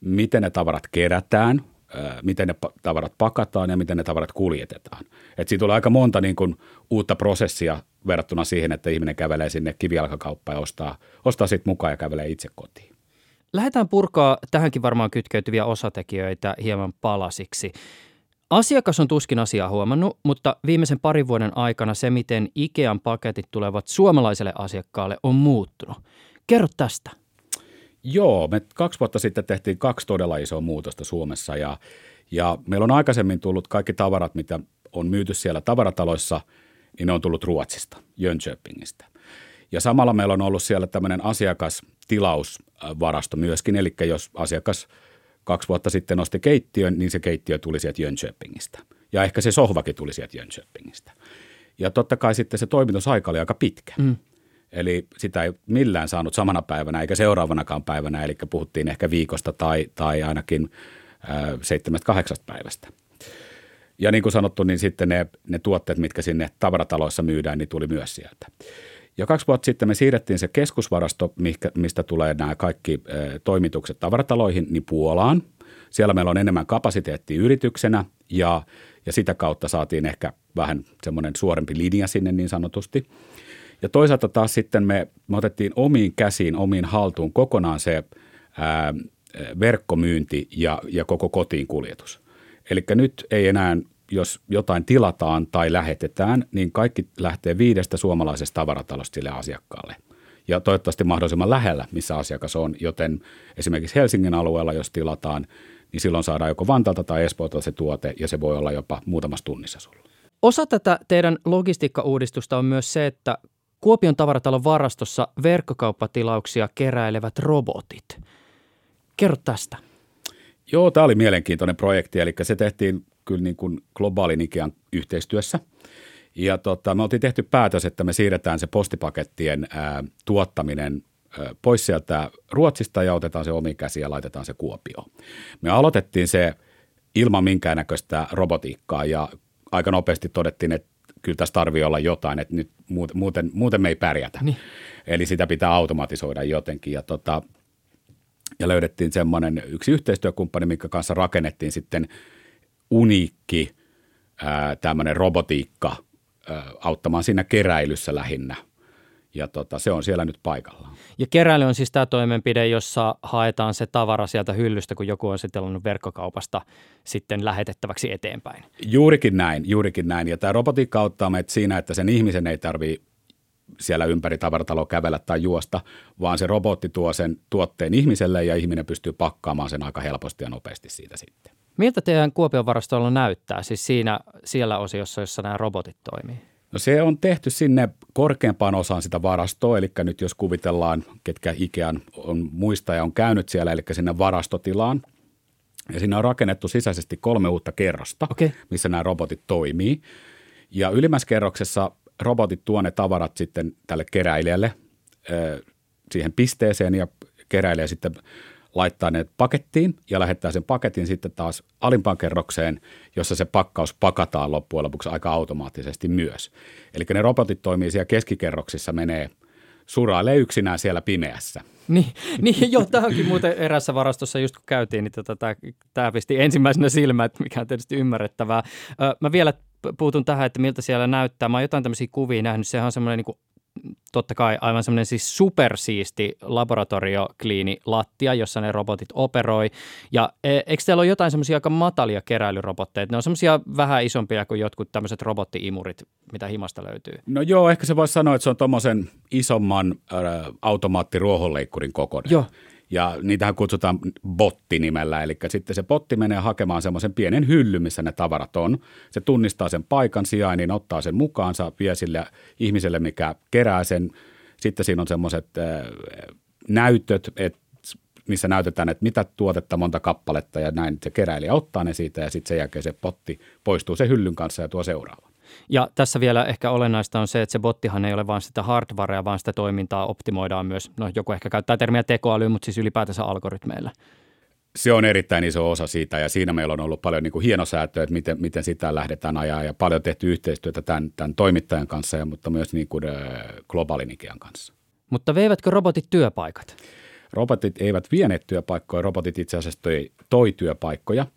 Miten 0.00 0.42
ne 0.42 0.50
tavarat 0.50 0.82
kerätään, 0.92 1.60
miten 2.22 2.48
ne 2.48 2.54
tavarat 2.82 3.12
pakataan 3.18 3.70
ja 3.70 3.76
miten 3.76 3.96
ne 3.96 4.04
tavarat 4.04 4.32
kuljetetaan. 4.32 5.04
Et 5.38 5.48
siitä 5.48 5.60
tulee 5.60 5.74
aika 5.74 5.90
monta 5.90 6.20
niin 6.20 6.36
kuin, 6.36 6.56
uutta 6.90 7.16
prosessia 7.16 7.82
verrattuna 8.06 8.44
siihen, 8.44 8.72
että 8.72 8.90
ihminen 8.90 9.16
kävelee 9.16 9.50
sinne 9.50 9.74
kivijalkakauppaan 9.78 10.56
ja 10.56 10.60
ostaa, 10.60 10.98
ostaa 11.24 11.46
sitten 11.46 11.70
mukaan 11.70 11.92
ja 11.92 11.96
kävelee 11.96 12.28
itse 12.28 12.48
kotiin. 12.54 12.95
Lähdetään 13.52 13.88
purkaa 13.88 14.38
tähänkin 14.50 14.82
varmaan 14.82 15.10
kytkeytyviä 15.10 15.64
osatekijöitä 15.64 16.54
hieman 16.62 16.92
palasiksi. 17.00 17.72
Asiakas 18.50 19.00
on 19.00 19.08
tuskin 19.08 19.38
asiaa 19.38 19.68
huomannut, 19.68 20.18
mutta 20.24 20.56
viimeisen 20.66 21.00
parin 21.00 21.28
vuoden 21.28 21.56
aikana 21.56 21.94
se, 21.94 22.10
miten 22.10 22.48
Ikean 22.54 23.00
paketit 23.00 23.46
tulevat 23.50 23.88
suomalaiselle 23.88 24.52
asiakkaalle, 24.58 25.16
on 25.22 25.34
muuttunut. 25.34 25.96
Kerro 26.46 26.66
tästä. 26.76 27.10
Joo, 28.02 28.48
me 28.48 28.60
kaksi 28.74 29.00
vuotta 29.00 29.18
sitten 29.18 29.44
tehtiin 29.44 29.78
kaksi 29.78 30.06
todella 30.06 30.36
isoa 30.36 30.60
muutosta 30.60 31.04
Suomessa 31.04 31.56
ja, 31.56 31.78
ja 32.30 32.58
meillä 32.66 32.84
on 32.84 32.90
aikaisemmin 32.90 33.40
tullut 33.40 33.68
kaikki 33.68 33.92
tavarat, 33.92 34.34
mitä 34.34 34.60
on 34.92 35.06
myyty 35.06 35.34
siellä 35.34 35.60
tavarataloissa, 35.60 36.40
niin 36.98 37.06
ne 37.06 37.12
on 37.12 37.20
tullut 37.20 37.44
Ruotsista, 37.44 37.96
Jönköpingistä. 38.16 39.04
Ja 39.72 39.80
samalla 39.80 40.12
meillä 40.12 40.34
on 40.34 40.42
ollut 40.42 40.62
siellä 40.62 40.86
tämmöinen 40.86 41.24
asiakastilausvarasto 42.06 43.36
myöskin, 43.36 43.76
eli 43.76 43.94
jos 44.06 44.30
asiakas 44.34 44.88
kaksi 45.44 45.68
vuotta 45.68 45.90
sitten 45.90 46.16
nosti 46.16 46.40
keittiön, 46.40 46.98
niin 46.98 47.10
se 47.10 47.20
keittiö 47.20 47.58
tuli 47.58 47.80
sieltä 47.80 48.02
Jönköpingistä. 48.02 48.78
Ja 49.12 49.24
ehkä 49.24 49.40
se 49.40 49.52
sohvakin 49.52 49.94
tuli 49.94 50.12
sieltä 50.12 50.36
Jönköpingistä. 50.36 51.12
Ja 51.78 51.90
totta 51.90 52.16
kai 52.16 52.34
sitten 52.34 52.58
se 52.58 52.66
toimitusaika 52.66 53.30
oli 53.30 53.38
aika 53.38 53.54
pitkä. 53.54 53.94
Mm. 53.98 54.16
Eli 54.72 55.06
sitä 55.18 55.42
ei 55.42 55.52
millään 55.66 56.08
saanut 56.08 56.34
samana 56.34 56.62
päivänä 56.62 57.00
eikä 57.00 57.14
seuraavanakaan 57.14 57.84
päivänä, 57.84 58.24
eli 58.24 58.34
puhuttiin 58.50 58.88
ehkä 58.88 59.10
viikosta 59.10 59.52
tai, 59.52 59.86
tai 59.94 60.22
ainakin 60.22 60.70
seitsemästä 61.62 62.06
kahdeksasta 62.06 62.44
päivästä. 62.46 62.88
Ja 63.98 64.12
niin 64.12 64.22
kuin 64.22 64.32
sanottu, 64.32 64.64
niin 64.64 64.78
sitten 64.78 65.08
ne, 65.08 65.26
ne 65.48 65.58
tuotteet, 65.58 65.98
mitkä 65.98 66.22
sinne 66.22 66.48
tavarataloissa 66.58 67.22
myydään, 67.22 67.58
niin 67.58 67.68
tuli 67.68 67.86
myös 67.86 68.14
sieltä. 68.14 68.46
Ja 69.18 69.26
kaksi 69.26 69.46
vuotta 69.46 69.64
sitten 69.64 69.88
me 69.88 69.94
siirrettiin 69.94 70.38
se 70.38 70.48
keskusvarasto, 70.48 71.34
mistä 71.76 72.02
tulee 72.02 72.34
nämä 72.34 72.54
kaikki 72.54 73.02
toimitukset 73.44 74.00
tavarataloihin, 74.00 74.66
niin 74.70 74.84
Puolaan. 74.84 75.42
Siellä 75.90 76.14
meillä 76.14 76.30
on 76.30 76.38
enemmän 76.38 76.66
kapasiteettia 76.66 77.40
yrityksenä 77.40 78.04
ja, 78.30 78.62
ja 79.06 79.12
sitä 79.12 79.34
kautta 79.34 79.68
saatiin 79.68 80.06
ehkä 80.06 80.32
vähän 80.56 80.84
semmoinen 81.04 81.32
suorempi 81.36 81.78
linja 81.78 82.06
sinne 82.06 82.32
niin 82.32 82.48
sanotusti– 82.48 83.06
ja 83.82 83.88
toisaalta 83.88 84.28
taas 84.28 84.54
sitten 84.54 84.86
me, 84.86 85.08
me 85.28 85.36
otettiin 85.36 85.72
omiin 85.76 86.12
käsiin, 86.16 86.56
omiin 86.56 86.84
haltuun 86.84 87.32
kokonaan 87.32 87.80
se 87.80 88.04
ää, 88.58 88.94
verkkomyynti 89.60 90.48
ja, 90.56 90.82
ja 90.88 91.04
koko 91.04 91.28
kotiin 91.28 91.66
kuljetus. 91.66 92.20
Eli 92.70 92.84
nyt 92.94 93.26
ei 93.30 93.48
enää, 93.48 93.76
jos 94.10 94.40
jotain 94.48 94.84
tilataan 94.84 95.46
tai 95.46 95.72
lähetetään, 95.72 96.44
niin 96.52 96.72
kaikki 96.72 97.08
lähtee 97.20 97.58
viidestä 97.58 97.96
suomalaisesta 97.96 98.54
tavaratalosta 98.54 99.14
sille 99.14 99.30
asiakkaalle. 99.30 99.96
Ja 100.48 100.60
toivottavasti 100.60 101.04
mahdollisimman 101.04 101.50
lähellä, 101.50 101.86
missä 101.92 102.16
asiakas 102.16 102.56
on, 102.56 102.74
joten 102.80 103.20
esimerkiksi 103.56 103.94
Helsingin 103.94 104.34
alueella, 104.34 104.72
jos 104.72 104.90
tilataan, 104.90 105.46
niin 105.92 106.00
silloin 106.00 106.24
saadaan 106.24 106.48
joko 106.48 106.66
Vantalta 106.66 107.04
tai 107.04 107.24
Espoolta 107.24 107.60
se 107.60 107.72
tuote, 107.72 108.14
ja 108.20 108.28
se 108.28 108.40
voi 108.40 108.56
olla 108.56 108.72
jopa 108.72 109.00
muutamassa 109.06 109.44
tunnissa 109.44 109.80
sulla. 109.80 109.98
Osa 110.42 110.66
tätä 110.66 110.98
teidän 111.08 111.38
logistiikkauudistusta 111.44 112.58
on 112.58 112.64
myös 112.64 112.92
se, 112.92 113.06
että 113.06 113.38
Kuopion 113.80 114.16
tavaratalon 114.16 114.64
varastossa 114.64 115.28
verkkokauppatilauksia 115.42 116.68
keräilevät 116.74 117.38
robotit. 117.38 118.04
Kerro 119.16 119.36
tästä. 119.44 119.76
Joo, 120.72 120.90
tämä 120.90 121.04
oli 121.04 121.14
mielenkiintoinen 121.14 121.76
projekti, 121.76 122.20
eli 122.20 122.34
se 122.42 122.56
tehtiin 122.56 123.06
kyllä 123.26 123.42
niin 123.42 123.56
kuin 123.56 123.80
globaalin 123.94 124.40
Ikean 124.40 124.72
yhteistyössä. 124.92 125.60
Ja 126.34 126.58
tota, 126.58 126.94
me 126.94 127.02
oltiin 127.02 127.20
tehty 127.20 127.42
päätös, 127.42 127.84
että 127.84 128.04
me 128.04 128.12
siirretään 128.12 128.58
se 128.58 128.66
postipakettien 128.66 129.66
ää, 129.70 130.04
tuottaminen 130.24 131.02
ää, 131.38 131.54
pois 131.62 131.86
sieltä 131.86 132.30
Ruotsista 132.52 133.02
ja 133.02 133.14
otetaan 133.14 133.44
se 133.44 133.52
omiin 133.52 133.76
käsiin 133.76 134.02
ja 134.02 134.10
laitetaan 134.10 134.44
se 134.44 134.54
Kuopioon. 134.54 135.10
Me 135.60 135.70
aloitettiin 135.70 136.28
se 136.28 136.54
ilman 137.14 137.44
minkäännäköistä 137.44 138.26
robotiikkaa 138.32 139.04
ja 139.04 139.28
aika 139.72 139.90
nopeasti 139.90 140.28
todettiin, 140.28 140.72
että 140.72 140.88
kyllä 141.22 141.36
tässä 141.36 141.52
tarvii 141.52 141.82
olla 141.82 141.98
jotain, 141.98 142.38
että 142.38 142.54
nyt 142.54 142.70
muuten, 143.14 143.50
muuten 143.52 143.80
me 143.80 143.88
ei 143.88 143.96
pärjätä. 143.96 144.38
Niin. 144.42 144.56
Eli 145.06 145.26
sitä 145.26 145.46
pitää 145.46 145.70
automatisoida 145.70 146.42
jotenkin 146.42 146.92
ja, 146.92 147.02
tota, 147.02 147.42
ja 148.58 148.68
löydettiin 148.68 149.12
semmoinen 149.12 149.62
yksi 149.66 149.92
yhteistyökumppani, 149.92 150.66
minkä 150.66 150.88
kanssa 150.88 151.14
rakennettiin 151.14 151.72
sitten 151.72 152.08
uniikki 152.90 153.70
tämmöinen 154.80 155.16
robotiikka 155.16 155.96
auttamaan 156.80 157.24
siinä 157.24 157.44
keräilyssä 157.44 158.14
lähinnä– 158.14 158.56
ja 159.36 159.48
tota, 159.48 159.78
se 159.78 159.92
on 159.92 160.02
siellä 160.02 160.24
nyt 160.24 160.38
paikallaan. 160.42 160.94
Ja 161.18 161.26
keräily 161.30 161.64
on 161.64 161.74
siis 161.74 161.90
tämä 161.90 162.06
toimenpide, 162.06 162.68
jossa 162.68 163.14
haetaan 163.22 163.74
se 163.74 163.86
tavara 163.86 164.26
sieltä 164.26 164.52
hyllystä, 164.52 164.94
kun 164.94 165.06
joku 165.06 165.28
on 165.28 165.38
sitten 165.38 165.84
verkkokaupasta 165.84 166.60
sitten 167.04 167.44
lähetettäväksi 167.44 168.12
eteenpäin. 168.12 168.64
Juurikin 168.86 169.36
näin, 169.36 169.68
juurikin 169.68 170.08
näin. 170.08 170.28
Ja 170.28 170.36
tämä 170.36 170.52
robotiikka 170.52 171.00
auttaa 171.00 171.30
meitä 171.30 171.52
siinä, 171.52 171.78
että 171.78 171.94
sen 171.94 172.08
ihmisen 172.08 172.46
ei 172.46 172.58
tarvitse 172.58 173.06
siellä 173.80 174.04
ympäri 174.04 174.38
tavarataloa 174.38 174.86
kävellä 174.86 175.18
tai 175.18 175.42
juosta, 175.42 175.80
vaan 176.20 176.38
se 176.38 176.46
robotti 176.46 176.88
tuo 176.88 177.12
sen 177.12 177.36
tuotteen 177.50 177.94
ihmiselle 177.94 178.44
ja 178.44 178.56
ihminen 178.56 178.86
pystyy 178.86 179.12
pakkaamaan 179.12 179.70
sen 179.70 179.82
aika 179.82 180.00
helposti 180.00 180.44
ja 180.44 180.50
nopeasti 180.50 180.88
siitä 180.88 181.16
sitten. 181.16 181.65
Miltä 181.76 182.00
teidän 182.00 182.32
Kuopion 182.32 182.66
varastolla 182.66 183.10
näyttää, 183.10 183.62
siis 183.62 183.86
siinä, 183.86 184.20
siellä 184.44 184.78
osiossa, 184.78 185.20
jossa 185.20 185.42
nämä 185.42 185.56
robotit 185.56 185.96
toimii? 186.10 186.36
No 186.72 186.78
se 186.78 187.02
on 187.02 187.18
tehty 187.18 187.50
sinne 187.50 187.88
korkeampaan 188.12 188.74
osaan 188.74 189.02
sitä 189.02 189.22
varastoa, 189.22 189.78
eli 189.78 189.90
nyt 190.04 190.20
jos 190.20 190.34
kuvitellaan, 190.34 191.04
ketkä 191.24 191.54
Ikean 191.56 192.02
on 192.16 192.48
muista 192.52 192.94
ja 192.94 193.02
on 193.02 193.12
käynyt 193.12 193.48
siellä, 193.48 193.72
eli 193.72 193.82
sinne 193.92 194.18
varastotilaan, 194.18 195.02
ja 195.92 195.98
siinä 195.98 196.18
on 196.18 196.24
rakennettu 196.24 196.68
sisäisesti 196.68 197.16
kolme 197.16 197.48
uutta 197.48 197.72
kerrosta, 197.72 198.26
okay. 198.30 198.50
missä 198.70 198.88
nämä 198.88 199.02
robotit 199.02 199.40
toimii. 199.46 200.00
Ja 200.70 200.90
ylimmässä 200.90 201.26
kerroksessa 201.26 201.90
robotit 202.22 202.64
tuo 202.64 202.82
ne 202.82 202.90
tavarat 202.90 203.36
sitten 203.36 203.72
tälle 203.86 204.04
keräilijälle 204.12 204.72
siihen 206.12 206.32
pisteeseen 206.32 206.94
ja 206.94 207.08
keräilijä 207.48 207.86
sitten 207.86 208.12
laittaa 208.76 209.10
ne 209.10 209.26
pakettiin 209.36 209.96
ja 210.10 210.20
lähettää 210.20 210.50
sen 210.50 210.64
paketin 210.64 211.06
sitten 211.06 211.32
taas 211.32 211.62
alimpaan 211.80 212.18
kerrokseen, 212.18 212.80
jossa 213.16 213.34
se 213.34 213.44
pakkaus 213.44 213.94
pakataan 213.94 214.52
loppujen 214.52 214.84
lopuksi 214.84 215.08
aika 215.08 215.30
automaattisesti 215.30 216.08
myös. 216.08 216.50
Eli 216.94 217.04
ne 217.14 217.22
robotit 217.22 217.62
toimii 217.62 217.90
siellä 217.90 218.04
keskikerroksissa, 218.04 218.92
menee 218.92 219.30
surailee 219.86 220.36
yksinään 220.36 220.78
siellä 220.78 221.02
pimeässä. 221.02 221.60
Niin, 221.88 222.06
niin 222.42 222.72
joo, 222.72 222.84
tähänkin 222.84 223.26
muuten 223.26 223.52
erässä 223.52 223.94
varastossa 223.94 224.38
just 224.38 224.56
kun 224.56 224.64
käytiin, 224.66 225.04
niin 225.04 225.12
tota, 225.12 225.36
tämä 225.94 226.12
pisti 226.12 226.40
ensimmäisenä 226.40 226.88
silmä, 226.88 227.28
mikä 227.38 227.60
on 227.60 227.66
tietysti 227.66 227.96
ymmärrettävää. 227.96 228.62
Ö, 228.90 229.16
mä 229.20 229.32
vielä 229.32 229.52
puutun 229.98 230.24
tähän, 230.24 230.46
että 230.46 230.60
miltä 230.60 230.82
siellä 230.82 231.06
näyttää. 231.06 231.48
Mä 231.48 231.56
oon 231.56 231.62
jotain 231.62 231.82
tämmöisiä 231.82 232.06
kuvia 232.12 232.42
nähnyt. 232.42 232.68
Sehän 232.68 232.86
on 232.86 232.92
semmoinen 232.92 233.24
niin 233.26 233.38
totta 234.12 234.34
kai 234.34 234.58
aivan 234.60 234.84
semmoinen 234.84 235.06
siis 235.06 235.36
supersiisti 235.36 236.36
laboratoriokliini 236.42 237.78
lattia, 237.86 238.34
jossa 238.34 238.60
ne 238.60 238.72
robotit 238.72 239.08
operoi. 239.14 239.70
Ja 240.12 240.30
e, 240.44 240.60
eikö 240.66 240.82
teillä 240.86 241.00
ole 241.00 241.06
jotain 241.06 241.30
semmoisia 241.30 241.56
aika 241.56 241.70
matalia 241.70 242.20
keräilyrobotteja? 242.20 243.06
Ne 243.10 243.16
on 243.16 243.22
semmoisia 243.22 243.60
vähän 243.76 244.04
isompia 244.04 244.44
kuin 244.44 244.60
jotkut 244.60 244.92
tämmöiset 244.92 245.22
robottiimurit, 245.22 246.02
mitä 246.32 246.46
himasta 246.46 246.84
löytyy. 246.84 247.14
No 247.26 247.40
joo, 247.40 247.70
ehkä 247.70 247.86
se 247.86 247.96
voisi 247.96 248.12
sanoa, 248.12 248.34
että 248.34 248.42
se 248.42 248.50
on 248.50 248.56
tuommoisen 248.56 249.10
isomman 249.30 249.94
äh, 250.12 250.20
automaattiruohonleikkurin 250.62 251.92
kokoinen. 251.92 252.32
Joo. 252.32 252.44
Ja 252.90 253.16
niitähän 253.22 253.54
kutsutaan 253.54 253.98
botti-nimellä, 254.28 255.22
eli 255.22 255.36
sitten 255.48 255.74
se 255.74 255.82
botti 255.82 256.16
menee 256.16 256.38
hakemaan 256.38 256.82
semmoisen 256.82 257.14
pienen 257.14 257.48
hyllyn, 257.48 257.82
missä 257.82 258.02
ne 258.02 258.12
tavarat 258.12 258.56
on. 258.56 258.78
Se 259.10 259.20
tunnistaa 259.20 259.68
sen 259.68 259.84
paikan 259.84 260.26
sijainnin, 260.26 260.70
ottaa 260.70 261.00
sen 261.00 261.14
mukaansa, 261.14 261.72
vie 261.80 261.94
sille 261.94 262.26
ihmiselle, 262.60 262.98
mikä 262.98 263.34
kerää 263.50 263.84
sen. 263.84 264.10
Sitten 264.60 264.84
siinä 264.84 265.02
on 265.02 265.08
semmoiset 265.08 265.46
äh, 265.58 265.86
näytöt, 266.68 267.32
että 267.36 267.58
missä 268.28 268.48
näytetään, 268.48 268.88
että 268.88 269.02
mitä 269.02 269.24
tuotetta, 269.36 269.76
monta 269.76 270.00
kappaletta 270.00 270.60
ja 270.60 270.70
näin 270.70 270.98
se 271.02 271.10
keräilijä 271.10 271.54
ottaa 271.54 271.84
ne 271.84 271.94
siitä 271.94 272.20
ja 272.20 272.30
sitten 272.30 272.48
sen 272.48 272.58
jälkeen 272.58 272.82
se 272.82 272.92
potti 272.92 273.38
poistuu 273.64 273.96
sen 273.96 274.08
hyllyn 274.08 274.34
kanssa 274.34 274.62
ja 274.62 274.68
tuo 274.68 274.82
seuraava. 274.82 275.25
Ja 275.68 275.88
tässä 275.94 276.20
vielä 276.20 276.44
ehkä 276.44 276.70
olennaista 276.70 277.20
on 277.20 277.28
se, 277.28 277.42
että 277.42 277.52
se 277.52 277.58
bottihan 277.58 278.04
ei 278.04 278.14
ole 278.14 278.26
vain 278.26 278.40
sitä 278.42 278.62
hardwarea, 278.62 279.24
vaan 279.24 279.38
sitä 279.38 279.52
toimintaa 279.52 280.06
optimoidaan 280.06 280.66
myös, 280.66 280.90
no 280.98 281.10
joku 281.14 281.32
ehkä 281.32 281.50
käyttää 281.50 281.76
termiä 281.76 282.02
tekoäly, 282.02 282.48
mutta 282.48 282.64
siis 282.64 282.78
ylipäätänsä 282.78 283.24
algoritmeilla. 283.24 283.90
Se 284.76 284.92
on 284.92 285.04
erittäin 285.04 285.44
iso 285.44 285.70
osa 285.70 285.86
siitä 285.86 286.18
ja 286.18 286.28
siinä 286.28 286.52
meillä 286.52 286.72
on 286.72 286.80
ollut 286.80 287.02
paljon 287.02 287.22
niin 287.22 287.32
kuin 287.32 287.44
hienosäätöä, 287.44 288.02
että 288.02 288.12
miten, 288.12 288.40
miten 288.40 288.64
sitä 288.64 288.94
lähdetään 288.94 289.36
ajaa 289.36 289.62
ja 289.62 289.74
paljon 289.74 290.02
tehty 290.02 290.32
yhteistyötä 290.32 290.82
tämän, 290.82 291.12
tämän 291.16 291.34
toimittajan 291.34 291.86
kanssa, 291.86 292.16
ja, 292.16 292.26
mutta 292.26 292.50
myös 292.50 292.72
niin 292.72 292.88
kuin 292.88 293.04
globaalin 293.68 294.10
Ikean 294.10 294.38
kanssa. 294.38 294.72
Mutta 295.10 295.34
veivätkö 295.34 295.70
robotit 295.70 296.06
työpaikat? 296.10 296.76
Robotit 297.32 297.82
eivät 297.82 298.08
vieneet 298.12 298.44
työpaikkoja, 298.46 299.02
robotit 299.02 299.38
itse 299.38 299.56
asiassa 299.56 299.80
toi, 299.82 300.12
toi 300.30 300.52
työpaikkoja– 300.52 301.26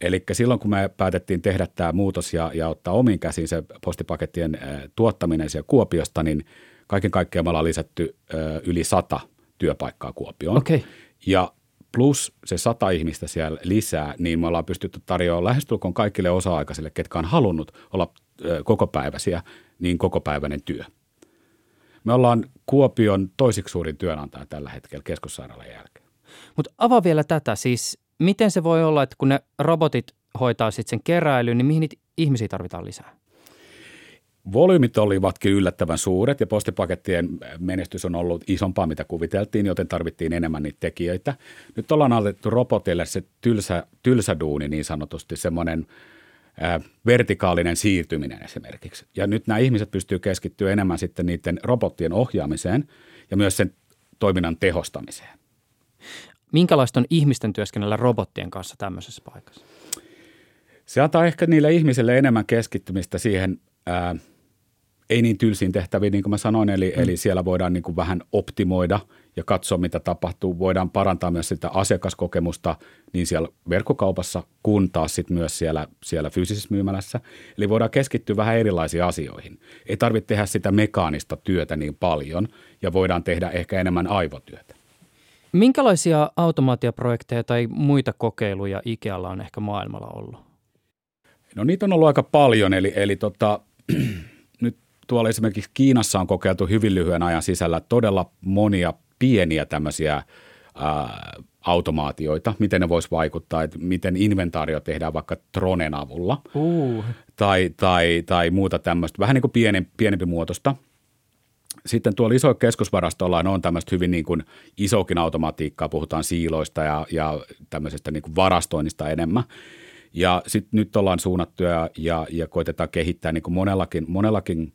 Eli 0.00 0.24
silloin 0.32 0.60
kun 0.60 0.70
me 0.70 0.90
päätettiin 0.96 1.42
tehdä 1.42 1.66
tämä 1.74 1.92
muutos 1.92 2.34
ja, 2.34 2.50
ja 2.54 2.68
ottaa 2.68 2.94
omiin 2.94 3.18
käsiin 3.18 3.48
se 3.48 3.62
postipakettien 3.84 4.58
tuottaminen 4.96 5.50
siellä 5.50 5.66
Kuopiosta, 5.66 6.22
niin 6.22 6.44
kaiken 6.86 7.10
kaikkiaan 7.10 7.44
me 7.44 7.48
ollaan 7.48 7.64
lisätty 7.64 8.16
yli 8.64 8.84
sata 8.84 9.20
työpaikkaa 9.58 10.12
Kuopioon. 10.12 10.56
Okay. 10.56 10.80
Ja 11.26 11.52
plus 11.96 12.32
se 12.44 12.58
sata 12.58 12.90
ihmistä 12.90 13.28
siellä 13.28 13.58
lisää, 13.62 14.14
niin 14.18 14.40
me 14.40 14.46
ollaan 14.46 14.64
pystytty 14.64 15.00
tarjoamaan 15.06 15.44
lähestulkoon 15.44 15.94
kaikille 15.94 16.30
osa-aikaisille, 16.30 16.90
ketkä 16.90 17.18
on 17.18 17.24
halunnut 17.24 17.72
olla 17.92 18.12
kokopäiväisiä, 18.64 19.42
niin 19.78 19.98
kokopäiväinen 19.98 20.62
työ. 20.62 20.84
Me 22.04 22.12
ollaan 22.12 22.44
Kuopion 22.66 23.30
toisiksi 23.36 23.72
suurin 23.72 23.96
työnantaja 23.96 24.46
tällä 24.46 24.70
hetkellä 24.70 25.02
keskussairaalan 25.02 25.70
jälkeen. 25.70 26.06
Mutta 26.56 26.72
avaa 26.78 27.02
vielä 27.02 27.24
tätä, 27.24 27.54
siis 27.54 27.98
miten 28.18 28.50
se 28.50 28.62
voi 28.62 28.84
olla, 28.84 29.02
että 29.02 29.16
kun 29.18 29.28
ne 29.28 29.40
robotit 29.58 30.06
hoitaa 30.40 30.70
sitten 30.70 30.90
sen 30.90 31.00
keräilyn, 31.04 31.58
niin 31.58 31.66
mihin 31.66 31.80
niitä 31.80 31.96
ihmisiä 32.16 32.48
tarvitaan 32.48 32.84
lisää? 32.84 33.16
Volyymit 34.52 34.98
olivatkin 34.98 35.52
yllättävän 35.52 35.98
suuret 35.98 36.40
ja 36.40 36.46
postipakettien 36.46 37.28
menestys 37.58 38.04
on 38.04 38.14
ollut 38.14 38.44
isompaa, 38.46 38.86
mitä 38.86 39.04
kuviteltiin, 39.04 39.66
joten 39.66 39.88
tarvittiin 39.88 40.32
enemmän 40.32 40.62
niitä 40.62 40.76
tekijöitä. 40.80 41.34
Nyt 41.76 41.92
ollaan 41.92 42.12
alettu 42.12 42.50
robotille 42.50 43.06
se 43.06 43.22
tylsä, 43.40 43.86
tylsä 44.02 44.40
duuni 44.40 44.68
niin 44.68 44.84
sanotusti, 44.84 45.36
semmoinen 45.36 45.86
ää, 46.60 46.80
vertikaalinen 47.06 47.76
siirtyminen 47.76 48.44
esimerkiksi. 48.44 49.06
Ja 49.16 49.26
nyt 49.26 49.46
nämä 49.46 49.58
ihmiset 49.58 49.90
pystyy 49.90 50.18
keskittyä 50.18 50.72
enemmän 50.72 50.98
sitten 50.98 51.26
niiden 51.26 51.60
robottien 51.62 52.12
ohjaamiseen 52.12 52.88
ja 53.30 53.36
myös 53.36 53.56
sen 53.56 53.74
toiminnan 54.18 54.56
tehostamiseen. 54.56 55.38
Minkälaista 56.52 57.00
on 57.00 57.06
ihmisten 57.10 57.52
työskennellä 57.52 57.96
robottien 57.96 58.50
kanssa 58.50 58.74
tämmöisessä 58.78 59.22
paikassa? 59.32 59.64
Se 60.86 61.00
antaa 61.00 61.26
ehkä 61.26 61.46
niille 61.46 61.72
ihmisille 61.72 62.18
enemmän 62.18 62.46
keskittymistä 62.46 63.18
siihen 63.18 63.60
ää, 63.86 64.16
ei 65.10 65.22
niin 65.22 65.38
tylsiin 65.38 65.72
tehtäviin, 65.72 66.12
niin 66.12 66.22
kuin 66.22 66.30
mä 66.30 66.38
sanoin, 66.38 66.68
eli, 66.68 66.92
mm. 66.96 67.02
eli 67.02 67.16
siellä 67.16 67.44
voidaan 67.44 67.72
niin 67.72 67.82
kuin 67.82 67.96
vähän 67.96 68.22
optimoida 68.32 69.00
ja 69.36 69.44
katsoa, 69.44 69.78
mitä 69.78 70.00
tapahtuu. 70.00 70.58
Voidaan 70.58 70.90
parantaa 70.90 71.30
myös 71.30 71.48
sitä 71.48 71.68
asiakaskokemusta 71.68 72.76
niin 73.12 73.26
siellä 73.26 73.48
verkkokaupassa 73.68 74.42
kuin 74.62 74.92
taas 74.92 75.14
sit 75.14 75.30
myös 75.30 75.58
siellä, 75.58 75.88
siellä 76.04 76.30
fyysisessä 76.30 76.68
myymälässä. 76.70 77.20
Eli 77.58 77.68
voidaan 77.68 77.90
keskittyä 77.90 78.36
vähän 78.36 78.56
erilaisiin 78.56 79.04
asioihin. 79.04 79.60
Ei 79.86 79.96
tarvitse 79.96 80.26
tehdä 80.26 80.46
sitä 80.46 80.72
mekaanista 80.72 81.36
työtä 81.36 81.76
niin 81.76 81.94
paljon 81.94 82.48
ja 82.82 82.92
voidaan 82.92 83.24
tehdä 83.24 83.50
ehkä 83.50 83.80
enemmän 83.80 84.06
aivotyötä. 84.06 84.75
Minkälaisia 85.56 86.30
automaatioprojekteja 86.36 87.44
tai 87.44 87.66
muita 87.70 88.12
kokeiluja 88.12 88.82
Ikealla 88.84 89.28
on 89.28 89.40
ehkä 89.40 89.60
maailmalla 89.60 90.06
ollut? 90.06 90.40
No 91.54 91.64
niitä 91.64 91.86
on 91.86 91.92
ollut 91.92 92.06
aika 92.06 92.22
paljon, 92.22 92.74
eli, 92.74 92.92
eli 92.96 93.16
tota, 93.16 93.60
nyt 94.60 94.76
tuolla 95.06 95.28
esimerkiksi 95.28 95.70
Kiinassa 95.74 96.20
on 96.20 96.26
kokeiltu 96.26 96.66
hyvin 96.66 96.94
lyhyen 96.94 97.22
ajan 97.22 97.42
sisällä 97.42 97.80
todella 97.80 98.30
monia 98.40 98.94
pieniä 99.18 99.66
tämmöisiä 99.66 100.14
ää, 100.14 101.32
automaatioita, 101.66 102.54
miten 102.58 102.80
ne 102.80 102.88
voisi 102.88 103.08
vaikuttaa, 103.10 103.62
että 103.62 103.78
miten 103.78 104.16
inventaario 104.16 104.80
tehdään 104.80 105.12
vaikka 105.12 105.36
Tronen 105.52 105.94
avulla 105.94 106.42
uh. 106.54 107.04
tai, 107.36 107.70
tai, 107.76 108.22
tai 108.26 108.50
muuta 108.50 108.78
tämmöistä, 108.78 109.18
vähän 109.18 109.34
niin 109.34 109.42
kuin 109.42 109.52
pienempi, 109.52 109.90
pienempi 109.96 110.26
muotoista 110.26 110.74
sitten 111.86 112.14
tuolla 112.14 112.34
iso 112.34 112.54
keskusvarastolla 112.54 113.44
on 113.46 113.62
tämmöistä 113.62 113.94
hyvin 113.94 114.10
niin 114.10 114.24
kuin 114.24 114.44
isokin 114.76 115.18
automatiikkaa, 115.18 115.88
puhutaan 115.88 116.24
siiloista 116.24 116.82
ja, 116.82 117.06
ja 117.12 117.40
tämmöisestä 117.70 118.10
niin 118.10 118.22
kuin 118.22 118.36
varastoinnista 118.36 119.10
enemmän. 119.10 119.44
Ja 120.12 120.42
sitten 120.46 120.78
nyt 120.78 120.96
ollaan 120.96 121.18
suunnattu 121.18 121.62
ja, 121.62 121.90
ja, 121.96 122.26
ja 122.30 122.48
koitetaan 122.48 122.88
kehittää 122.88 123.32
niin 123.32 123.42
kuin 123.42 123.54
monellakin, 123.54 124.04
monellakin 124.08 124.72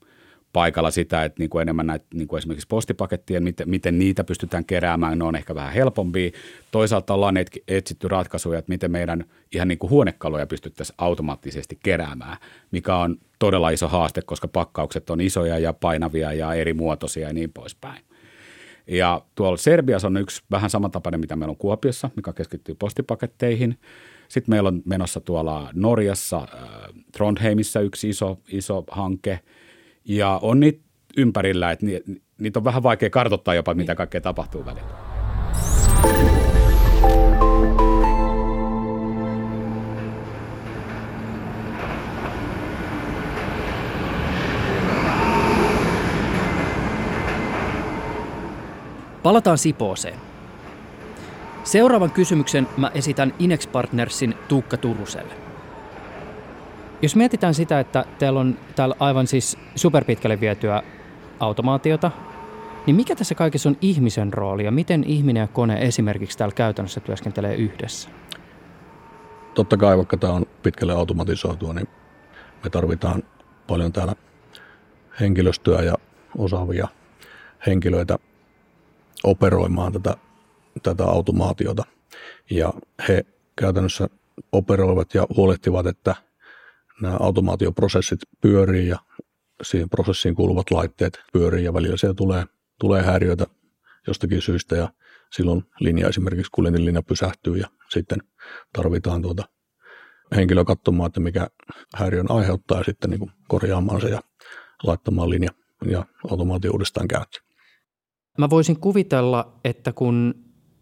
paikalla 0.53 0.91
sitä, 0.91 1.25
että 1.25 1.39
niin 1.39 1.49
kuin 1.49 1.61
enemmän 1.61 1.87
näitä 1.87 2.05
niin 2.13 2.27
kuin 2.27 2.37
esimerkiksi 2.37 2.67
postipakettien, 2.67 3.43
miten, 3.43 3.69
miten 3.69 3.99
niitä 3.99 4.23
pystytään 4.23 4.65
keräämään, 4.65 5.17
ne 5.19 5.23
on 5.23 5.35
ehkä 5.35 5.55
vähän 5.55 5.73
helpompia. 5.73 6.31
Toisaalta 6.71 7.13
ollaan 7.13 7.35
etsitty 7.67 8.07
ratkaisuja, 8.07 8.59
että 8.59 8.69
miten 8.69 8.91
meidän 8.91 9.25
ihan 9.51 9.67
niin 9.67 9.77
kuin 9.77 9.89
huonekaluja 9.89 10.47
pystyttäisiin 10.47 10.95
automaattisesti 10.97 11.79
keräämään, 11.83 12.37
mikä 12.71 12.95
on 12.95 13.17
todella 13.39 13.69
iso 13.69 13.87
haaste, 13.87 14.21
koska 14.21 14.47
pakkaukset 14.47 15.09
on 15.09 15.21
isoja 15.21 15.59
ja 15.59 15.73
painavia 15.73 16.33
ja 16.33 16.53
eri 16.53 16.73
muotoisia 16.73 17.27
ja 17.27 17.33
niin 17.33 17.53
poispäin. 17.53 18.03
Ja 18.87 19.21
tuolla 19.35 19.57
Serbiassa 19.57 20.07
on 20.07 20.17
yksi 20.17 20.41
vähän 20.51 20.69
samantapainen, 20.69 21.19
mitä 21.19 21.35
meillä 21.35 21.51
on 21.51 21.57
Kuopiossa, 21.57 22.09
mikä 22.15 22.33
keskittyy 22.33 22.75
postipaketteihin. 22.75 23.77
Sitten 24.27 24.53
meillä 24.53 24.67
on 24.67 24.81
menossa 24.85 25.19
tuolla 25.19 25.69
Norjassa, 25.73 26.37
äh, 26.37 26.69
Trondheimissa 27.11 27.79
yksi 27.79 28.09
iso, 28.09 28.39
iso 28.47 28.83
hanke. 28.91 29.39
Ja 30.05 30.39
on 30.41 30.59
niitä 30.59 30.81
ympärillä, 31.17 31.71
että 31.71 31.85
niitä 32.37 32.59
on 32.59 32.63
vähän 32.63 32.83
vaikea 32.83 33.09
kartoittaa 33.09 33.53
jopa, 33.53 33.73
mitä 33.73 33.95
kaikkea 33.95 34.21
tapahtuu 34.21 34.65
välillä. 34.65 35.01
Palataan 49.23 49.57
Sipooseen. 49.57 50.19
Seuraavan 51.63 52.11
kysymyksen 52.11 52.67
mä 52.77 52.91
esitän 52.93 53.33
Inex 53.39 53.71
Partnersin 53.71 54.35
Tuukka 54.47 54.77
Turuselle. 54.77 55.40
Jos 57.01 57.15
mietitään 57.15 57.53
sitä, 57.53 57.79
että 57.79 58.05
teillä 58.19 58.39
on 58.39 58.57
täällä 58.75 58.95
aivan 58.99 59.27
siis 59.27 59.57
superpitkälle 59.75 60.39
vietyä 60.39 60.83
automaatiota, 61.39 62.11
niin 62.85 62.95
mikä 62.95 63.15
tässä 63.15 63.35
kaikessa 63.35 63.69
on 63.69 63.77
ihmisen 63.81 64.33
rooli 64.33 64.65
ja 64.65 64.71
miten 64.71 65.03
ihminen 65.03 65.41
ja 65.41 65.47
kone 65.47 65.81
esimerkiksi 65.81 66.37
täällä 66.37 66.55
käytännössä 66.55 66.99
työskentelee 66.99 67.55
yhdessä? 67.55 68.09
Totta 69.53 69.77
kai, 69.77 69.97
vaikka 69.97 70.17
tämä 70.17 70.33
on 70.33 70.45
pitkälle 70.63 70.93
automatisoitua, 70.93 71.73
niin 71.73 71.87
me 72.63 72.69
tarvitaan 72.69 73.23
paljon 73.67 73.93
täällä 73.93 74.15
henkilöstöä 75.19 75.81
ja 75.81 75.93
osaavia 76.37 76.87
henkilöitä 77.67 78.17
operoimaan 79.23 79.93
tätä, 79.93 80.17
tätä 80.83 81.05
automaatiota. 81.05 81.83
Ja 82.49 82.73
he 83.07 83.25
käytännössä 83.55 84.09
operoivat 84.51 85.13
ja 85.13 85.27
huolehtivat, 85.35 85.87
että 85.87 86.15
nämä 87.01 87.17
automaatioprosessit 87.19 88.19
pyörii 88.41 88.87
ja 88.87 88.99
siihen 89.61 89.89
prosessiin 89.89 90.35
kuuluvat 90.35 90.71
laitteet 90.71 91.19
pyörii 91.33 91.65
ja 91.65 91.73
välillä 91.73 91.97
siellä 91.97 92.13
tulee, 92.13 92.45
tulee 92.79 93.01
häiriöitä 93.01 93.45
jostakin 94.07 94.41
syystä 94.41 94.75
ja 94.75 94.89
silloin 95.31 95.63
linja 95.79 96.07
esimerkiksi 96.07 96.51
kuljetinlinja 96.51 97.03
pysähtyy 97.03 97.57
ja 97.57 97.67
sitten 97.89 98.19
tarvitaan 98.73 99.21
tuota 99.21 99.43
henkilö 100.35 100.65
katsomaan, 100.65 101.07
että 101.07 101.19
mikä 101.19 101.47
häiriön 101.95 102.31
aiheuttaa 102.31 102.77
ja 102.77 102.83
sitten 102.83 103.09
niin 103.09 103.31
korjaamaan 103.47 104.01
se 104.01 104.09
ja 104.09 104.21
laittamaan 104.83 105.29
linja 105.29 105.51
ja 105.85 106.05
automaatio 106.31 106.71
uudestaan 106.71 107.07
käyttöön. 107.07 107.45
Mä 108.37 108.49
voisin 108.49 108.79
kuvitella, 108.79 109.59
että 109.63 109.93
kun 109.93 110.35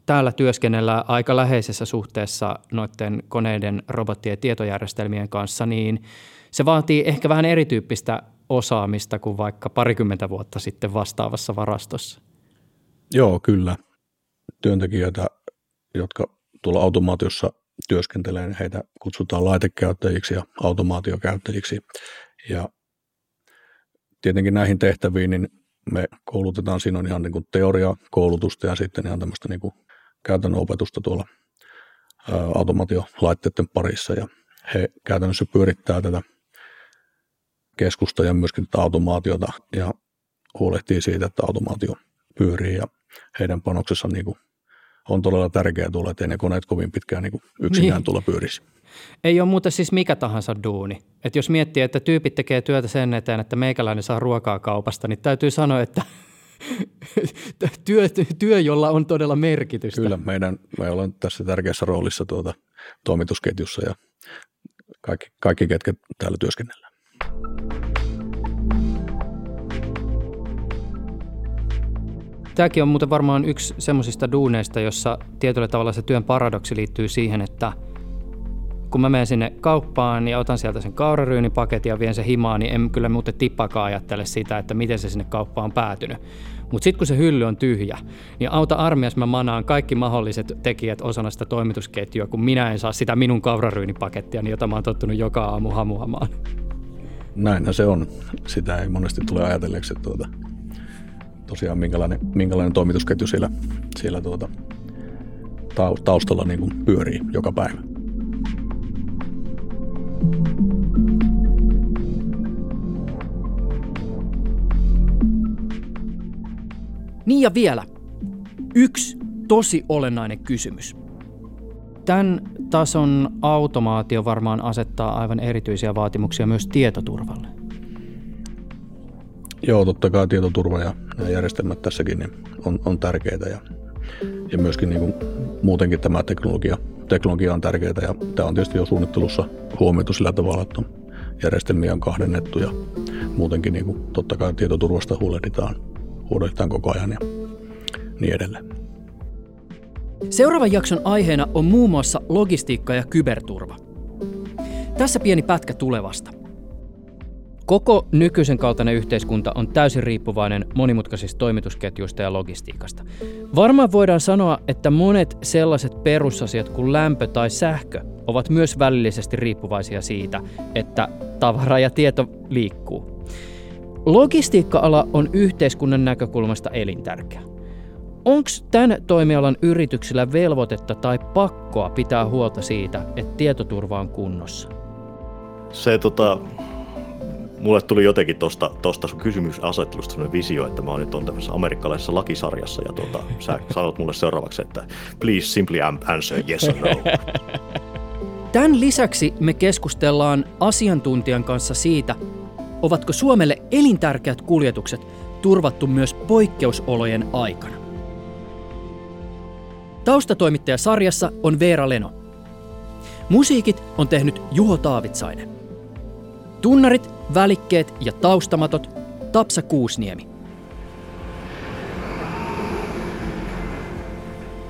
täällä 0.10 0.32
työskennellään 0.32 1.04
aika 1.08 1.36
läheisessä 1.36 1.86
suhteessa 1.86 2.60
noiden 2.72 3.24
koneiden, 3.28 3.84
robottien 3.88 4.34
ja 4.34 4.38
tietojärjestelmien 4.38 5.30
kanssa, 5.30 5.66
niin 5.66 6.04
se 6.52 6.66
vaatii 6.66 7.04
ehkä 7.06 7.30
vähän 7.30 7.46
erityyppistä 7.46 8.24
osaamista 8.50 9.20
kuin 9.20 9.38
vaikka 9.38 9.70
parikymmentä 9.70 10.30
vuotta 10.30 10.60
sitten 10.60 10.94
vastaavassa 10.94 11.56
varastossa. 11.56 12.22
Joo, 13.14 13.40
kyllä. 13.40 13.76
Työntekijöitä, 14.62 15.28
jotka 15.96 16.26
tuolla 16.64 16.82
automaatiossa 16.82 17.50
työskentelee, 17.90 18.48
niin 18.48 18.58
heitä 18.60 18.84
kutsutaan 19.02 19.46
laitekäyttäjiksi 19.46 20.34
ja 20.34 20.44
automaatiokäyttäjiksi. 20.64 21.80
Ja 22.50 22.70
tietenkin 24.22 24.54
näihin 24.54 24.80
tehtäviin 24.80 25.30
niin 25.30 25.48
me 25.92 26.06
koulutetaan, 26.26 26.80
siinä 26.80 27.00
on 27.00 27.08
ihan 27.08 27.22
niin 27.22 27.34
kuin 27.34 27.46
teoriakoulutusta 27.52 28.68
ja 28.68 28.76
sitten 28.76 29.08
ihan 29.08 29.20
tämmöistä 29.20 29.50
niin 29.50 29.60
kuin 29.60 29.74
käytännön 30.24 30.62
opetusta 30.62 31.02
tuolla 31.04 31.26
automaatiolaitteiden 32.56 33.68
parissa 33.74 34.14
ja 34.14 34.28
he 34.74 34.90
käytännössä 35.06 35.46
pyörittää 35.54 36.02
tätä 36.02 36.22
keskusta 37.78 38.26
ja 38.26 38.34
myöskin 38.34 38.66
tätä 38.66 38.82
automaatiota 38.82 39.48
ja 39.76 39.94
huolehtii 40.60 41.02
siitä, 41.02 41.26
että 41.26 41.44
automaatio 41.48 41.96
pyörii 42.38 42.76
ja 42.76 42.88
heidän 43.40 43.62
panoksessa 43.62 44.08
niin 44.08 44.26
kuin 44.26 44.38
on 45.10 45.22
todella 45.22 45.50
tärkeää 45.50 45.90
tulla, 45.92 46.12
ettei 46.12 46.28
ne 46.28 46.38
koneet 46.38 46.66
kovin 46.66 46.92
pitkään 46.92 47.24
niin 47.24 47.42
yksinään 47.62 47.98
niin. 47.98 48.04
tulla 48.04 48.22
pyörisi. 48.22 48.62
Ei 49.24 49.42
ole 49.42 49.50
muuten 49.50 49.72
siis 49.72 49.92
mikä 49.92 50.16
tahansa 50.16 50.64
duuni. 50.64 50.98
Et 51.24 51.36
jos 51.36 51.50
miettii, 51.50 51.84
että 51.84 52.00
tyypit 52.00 52.36
tekee 52.36 52.62
työtä 52.62 52.88
sen 52.88 53.14
eteen, 53.14 53.40
että 53.40 53.56
meikäläinen 53.56 54.04
saa 54.04 54.20
ruokaa 54.20 54.60
kaupasta, 54.60 55.08
niin 55.08 55.20
täytyy 55.20 55.52
sanoa, 55.52 55.82
että 55.82 56.02
työ, 57.86 58.10
työ, 58.40 58.60
jolla 58.60 58.90
on 58.90 59.06
todella 59.06 59.36
merkitystä. 59.36 60.02
Kyllä, 60.02 60.18
meidän, 60.18 60.60
me 60.80 60.90
ollaan 60.90 61.14
tässä 61.14 61.44
tärkeässä 61.44 61.86
roolissa 61.86 62.26
tuota, 62.26 62.54
toimitusketjussa 63.06 63.82
ja 63.86 63.96
kaikki, 65.02 65.28
kaikki 65.42 65.68
ketkä 65.68 65.94
täällä 66.18 66.38
työskennellään. 66.40 66.94
Tämäkin 72.56 72.84
on 72.84 72.90
muuten 72.90 73.10
varmaan 73.10 73.46
yksi 73.46 73.74
semmoisista 73.78 74.32
duuneista, 74.32 74.80
jossa 74.80 75.18
tietyllä 75.40 75.68
tavalla 75.68 75.94
se 75.94 76.02
työn 76.02 76.24
paradoksi 76.24 76.76
liittyy 76.76 77.08
siihen, 77.08 77.42
että 77.42 77.74
kun 78.90 79.02
mä 79.02 79.10
menen 79.10 79.28
sinne 79.28 79.54
kauppaan 79.62 80.28
ja 80.28 80.40
otan 80.40 80.58
sieltä 80.58 80.82
sen 80.82 80.94
kauraryynipaketin 80.94 81.90
ja 81.90 82.00
vien 82.00 82.16
sen 82.16 82.26
himaan, 82.26 82.60
niin 82.60 82.74
en 82.74 82.90
kyllä 82.90 83.10
muuten 83.10 83.34
tippakaan 83.34 83.86
ajattele 83.86 84.26
sitä, 84.26 84.58
että 84.58 84.74
miten 84.74 85.00
se 85.00 85.10
sinne 85.10 85.26
kauppaan 85.30 85.66
on 85.66 85.72
päätynyt. 85.72 86.18
Mutta 86.72 86.84
sitten 86.84 86.98
kun 86.98 87.08
se 87.08 87.18
hylly 87.18 87.44
on 87.44 87.58
tyhjä, 87.58 87.98
niin 88.40 88.52
auta 88.52 88.76
armias 88.76 89.16
mä 89.16 89.26
manaan 89.26 89.66
kaikki 89.66 89.96
mahdolliset 89.96 90.58
tekijät 90.64 91.02
osana 91.02 91.30
sitä 91.30 91.46
toimitusketjua, 91.46 92.28
kun 92.28 92.44
minä 92.44 92.72
en 92.72 92.80
saa 92.80 92.92
sitä 92.92 93.16
minun 93.16 93.42
kauraryynipakettia, 93.42 94.42
jota 94.42 94.68
mä 94.68 94.76
oon 94.76 94.84
tottunut 94.84 95.18
joka 95.18 95.46
aamu 95.46 95.70
hamuamaan. 95.70 96.28
Näinhän 97.36 97.74
se 97.74 97.86
on. 97.86 98.08
Sitä 98.48 98.78
ei 98.78 98.90
monesti 98.90 99.22
tule 99.28 99.44
ajatelleeksi, 99.44 99.94
että 99.94 100.04
tuota, 100.04 100.30
tosiaan 101.48 101.78
minkälainen, 101.78 102.20
minkälainen 102.36 102.74
toimitusketju 102.74 103.28
siellä, 103.28 103.50
siellä 103.98 104.22
tuota, 104.22 104.50
taustalla 106.04 106.44
niin 106.44 106.60
kuin 106.60 106.86
pyörii 106.86 107.22
joka 107.32 107.52
päivä. 107.52 107.99
Niin 117.26 117.42
ja 117.42 117.54
vielä. 117.54 117.84
Yksi 118.76 119.18
tosi 119.48 119.86
olennainen 119.90 120.40
kysymys. 120.40 120.96
Tämän 122.06 122.42
tason 122.70 123.30
automaatio 123.42 124.26
varmaan 124.26 124.64
asettaa 124.64 125.20
aivan 125.22 125.40
erityisiä 125.40 125.96
vaatimuksia 125.96 126.48
myös 126.48 126.68
tietoturvalle. 126.68 127.48
Joo, 129.68 129.86
totta 129.86 130.10
kai 130.10 130.28
tietoturva 130.28 130.80
ja 130.80 130.94
nämä 131.18 131.30
järjestelmät 131.30 131.82
tässäkin 131.82 132.20
niin 132.20 132.32
on, 132.66 132.80
on 132.86 133.00
tärkeitä 133.00 133.50
ja, 133.50 133.58
ja 134.52 134.58
myöskin 134.58 134.90
niin 134.90 135.00
kuin 135.00 135.14
muutenkin 135.64 136.00
tämä 136.00 136.24
teknologia, 136.24 136.78
teknologia 137.10 137.54
on 137.54 137.62
tärkeää 137.62 137.94
ja 138.02 138.16
tämä 138.36 138.48
on 138.48 138.56
tietysti 138.56 138.78
jo 138.78 138.86
suunnittelussa 138.86 139.46
huomioitu 139.80 140.14
sillä 140.14 140.34
tavalla, 140.34 140.62
että 140.62 140.82
järjestelmiä 141.44 141.94
on 141.94 142.00
kahdennettu 142.00 142.60
ja 142.60 142.70
muutenkin 143.36 143.74
niin 143.74 143.86
kuin, 143.86 144.04
totta 144.14 144.38
kai 144.38 144.54
tietoturvasta 144.54 145.18
huolehditaan, 145.20 145.76
huolehditaan 146.30 146.70
koko 146.70 146.92
ajan 146.92 147.12
ja 147.12 147.18
niin 148.20 148.34
edelleen. 148.34 148.70
Seuraavan 150.30 150.72
jakson 150.72 151.02
aiheena 151.04 151.48
on 151.54 151.66
muun 151.66 151.90
muassa 151.90 152.22
logistiikka 152.30 152.96
ja 152.96 153.04
kyberturva. 153.10 153.76
Tässä 154.98 155.20
pieni 155.20 155.42
pätkä 155.42 155.74
tulevasta. 155.74 156.39
Koko 157.70 158.08
nykyisen 158.12 158.58
kaltainen 158.58 158.96
yhteiskunta 158.96 159.52
on 159.56 159.68
täysin 159.68 160.04
riippuvainen 160.04 160.66
monimutkaisista 160.76 161.38
toimitusketjuista 161.38 162.22
ja 162.22 162.34
logistiikasta. 162.34 163.04
Varmaan 163.56 163.92
voidaan 163.92 164.20
sanoa, 164.20 164.58
että 164.68 164.90
monet 164.92 165.38
sellaiset 165.42 166.04
perusasiat 166.04 166.70
kuin 166.70 166.94
lämpö 166.94 167.28
tai 167.28 167.50
sähkö 167.50 168.02
ovat 168.28 168.50
myös 168.50 168.80
välillisesti 168.80 169.38
riippuvaisia 169.38 170.02
siitä, 170.02 170.42
että 170.76 171.08
tavara 171.40 171.80
ja 171.80 171.90
tieto 171.90 172.26
liikkuu. 172.50 173.24
Logistiikka-ala 174.06 175.08
on 175.14 175.30
yhteiskunnan 175.34 176.06
näkökulmasta 176.06 176.70
elintärkeä. 176.70 177.42
Onko 178.26 178.50
tämän 178.72 178.98
toimialan 179.08 179.58
yrityksillä 179.62 180.32
velvoitetta 180.32 180.96
tai 180.96 181.20
pakkoa 181.34 181.90
pitää 181.90 182.26
huolta 182.26 182.62
siitä, 182.62 183.06
että 183.16 183.36
tietoturva 183.38 184.00
on 184.00 184.10
kunnossa? 184.10 184.70
Se 185.72 185.98
tota, 185.98 186.38
mulle 187.60 187.82
tuli 187.82 188.04
jotenkin 188.04 188.36
tosta, 188.36 188.72
tosta 188.82 189.08
sun 189.08 189.20
kysymysasettelusta 189.20 190.12
sellainen 190.12 190.32
visio, 190.32 190.68
että 190.68 190.82
mä 190.82 190.92
oon 190.92 191.00
nyt 191.00 191.16
on 191.16 191.26
tämmöisessä 191.26 191.54
amerikkalaisessa 191.54 192.16
lakisarjassa 192.16 192.82
ja 192.88 192.94
tuota, 192.94 193.20
sä 193.40 193.60
sanot 193.74 193.98
mulle 193.98 194.14
seuraavaksi, 194.14 194.62
että 194.62 194.86
please 195.20 195.48
simply 195.48 195.80
answer 196.06 196.44
yes 196.50 196.64
or 196.64 196.76
no. 196.76 196.90
Tämän 198.52 198.80
lisäksi 198.80 199.34
me 199.40 199.54
keskustellaan 199.54 200.46
asiantuntijan 200.60 201.44
kanssa 201.44 201.74
siitä, 201.74 202.16
ovatko 202.82 203.14
Suomelle 203.14 203.62
elintärkeät 203.72 204.42
kuljetukset 204.42 205.08
turvattu 205.42 205.88
myös 205.88 206.14
poikkeusolojen 206.14 207.28
aikana. 207.34 207.76
Taustatoimittaja 210.06 210.78
sarjassa 210.78 211.32
on 211.44 211.60
Veera 211.60 211.90
Leno. 211.90 212.14
Musiikit 213.30 213.84
on 213.98 214.08
tehnyt 214.08 214.42
Juho 214.52 214.78
Taavitsainen. 214.78 215.50
Tunnarit, 216.62 217.10
välikkeet 217.34 217.94
ja 218.02 218.12
taustamatot 218.12 218.90
Tapsa 219.32 219.62
Kuusniemi. 219.62 220.30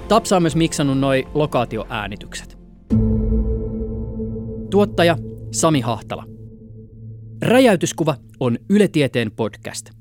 Tapsa 0.07 0.35
on 0.35 0.41
myös 0.41 0.55
miksannut 0.55 0.99
noi 0.99 1.27
lokaatioäänitykset. 1.33 2.57
Tuottaja 4.69 5.17
Sami 5.51 5.81
Hahtala. 5.81 6.25
Räjäytyskuva 7.41 8.15
on 8.39 8.57
Yle 8.69 8.87
Tieteen 8.87 9.31
podcast. 9.31 9.98